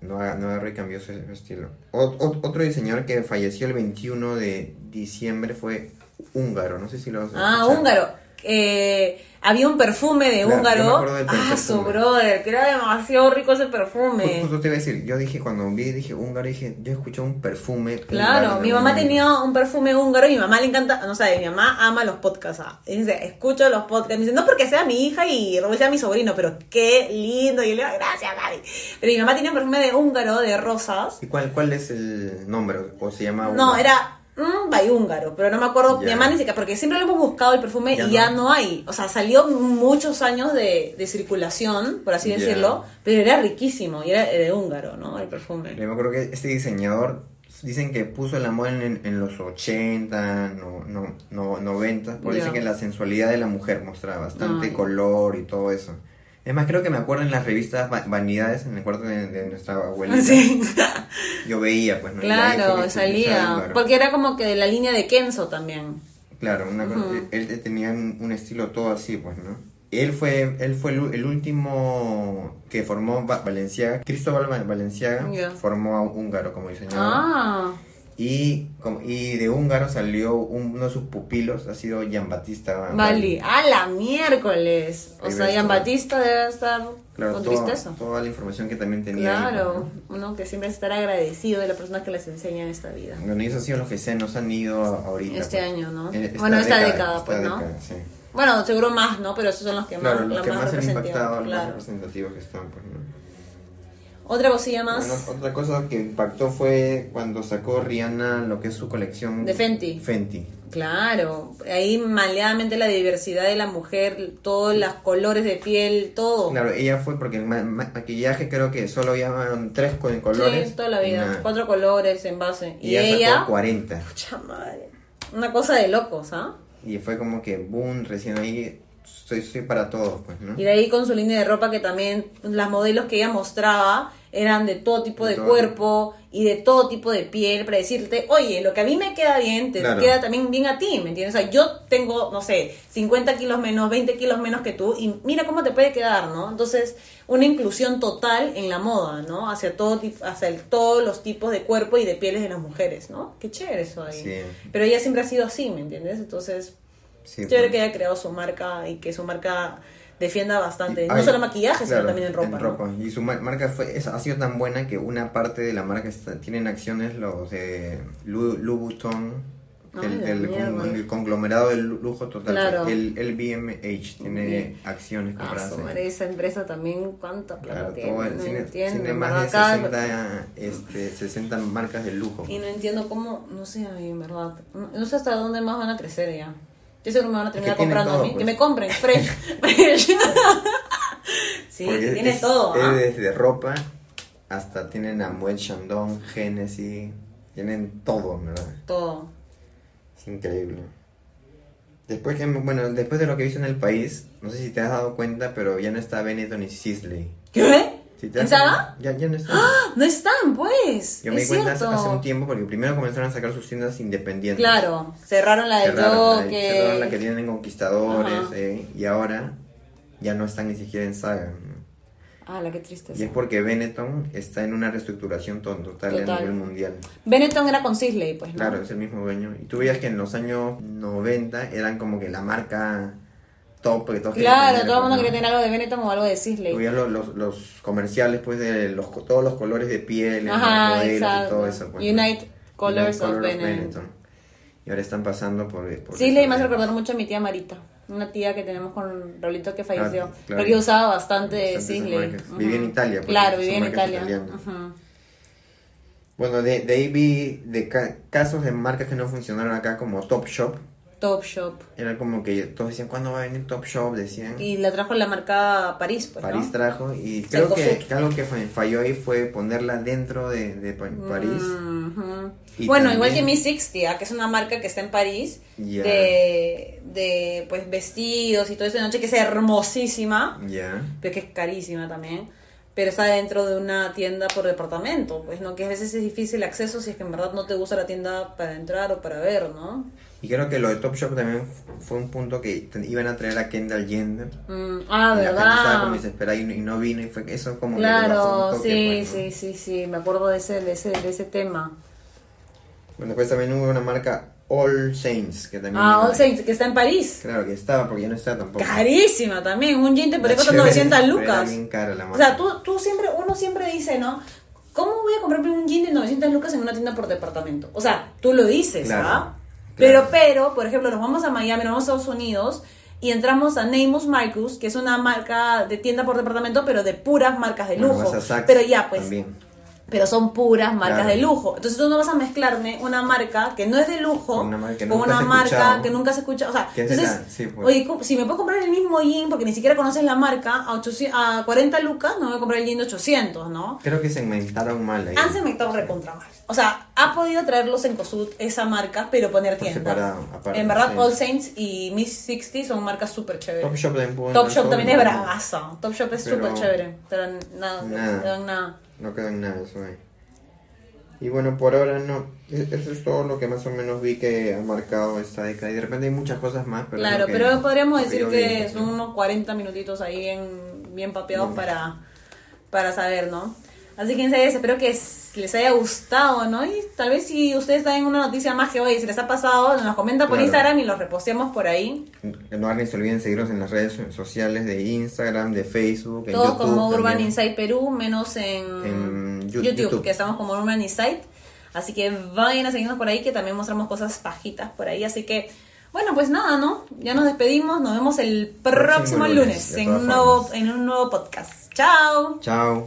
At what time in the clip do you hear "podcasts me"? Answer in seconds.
23.84-24.24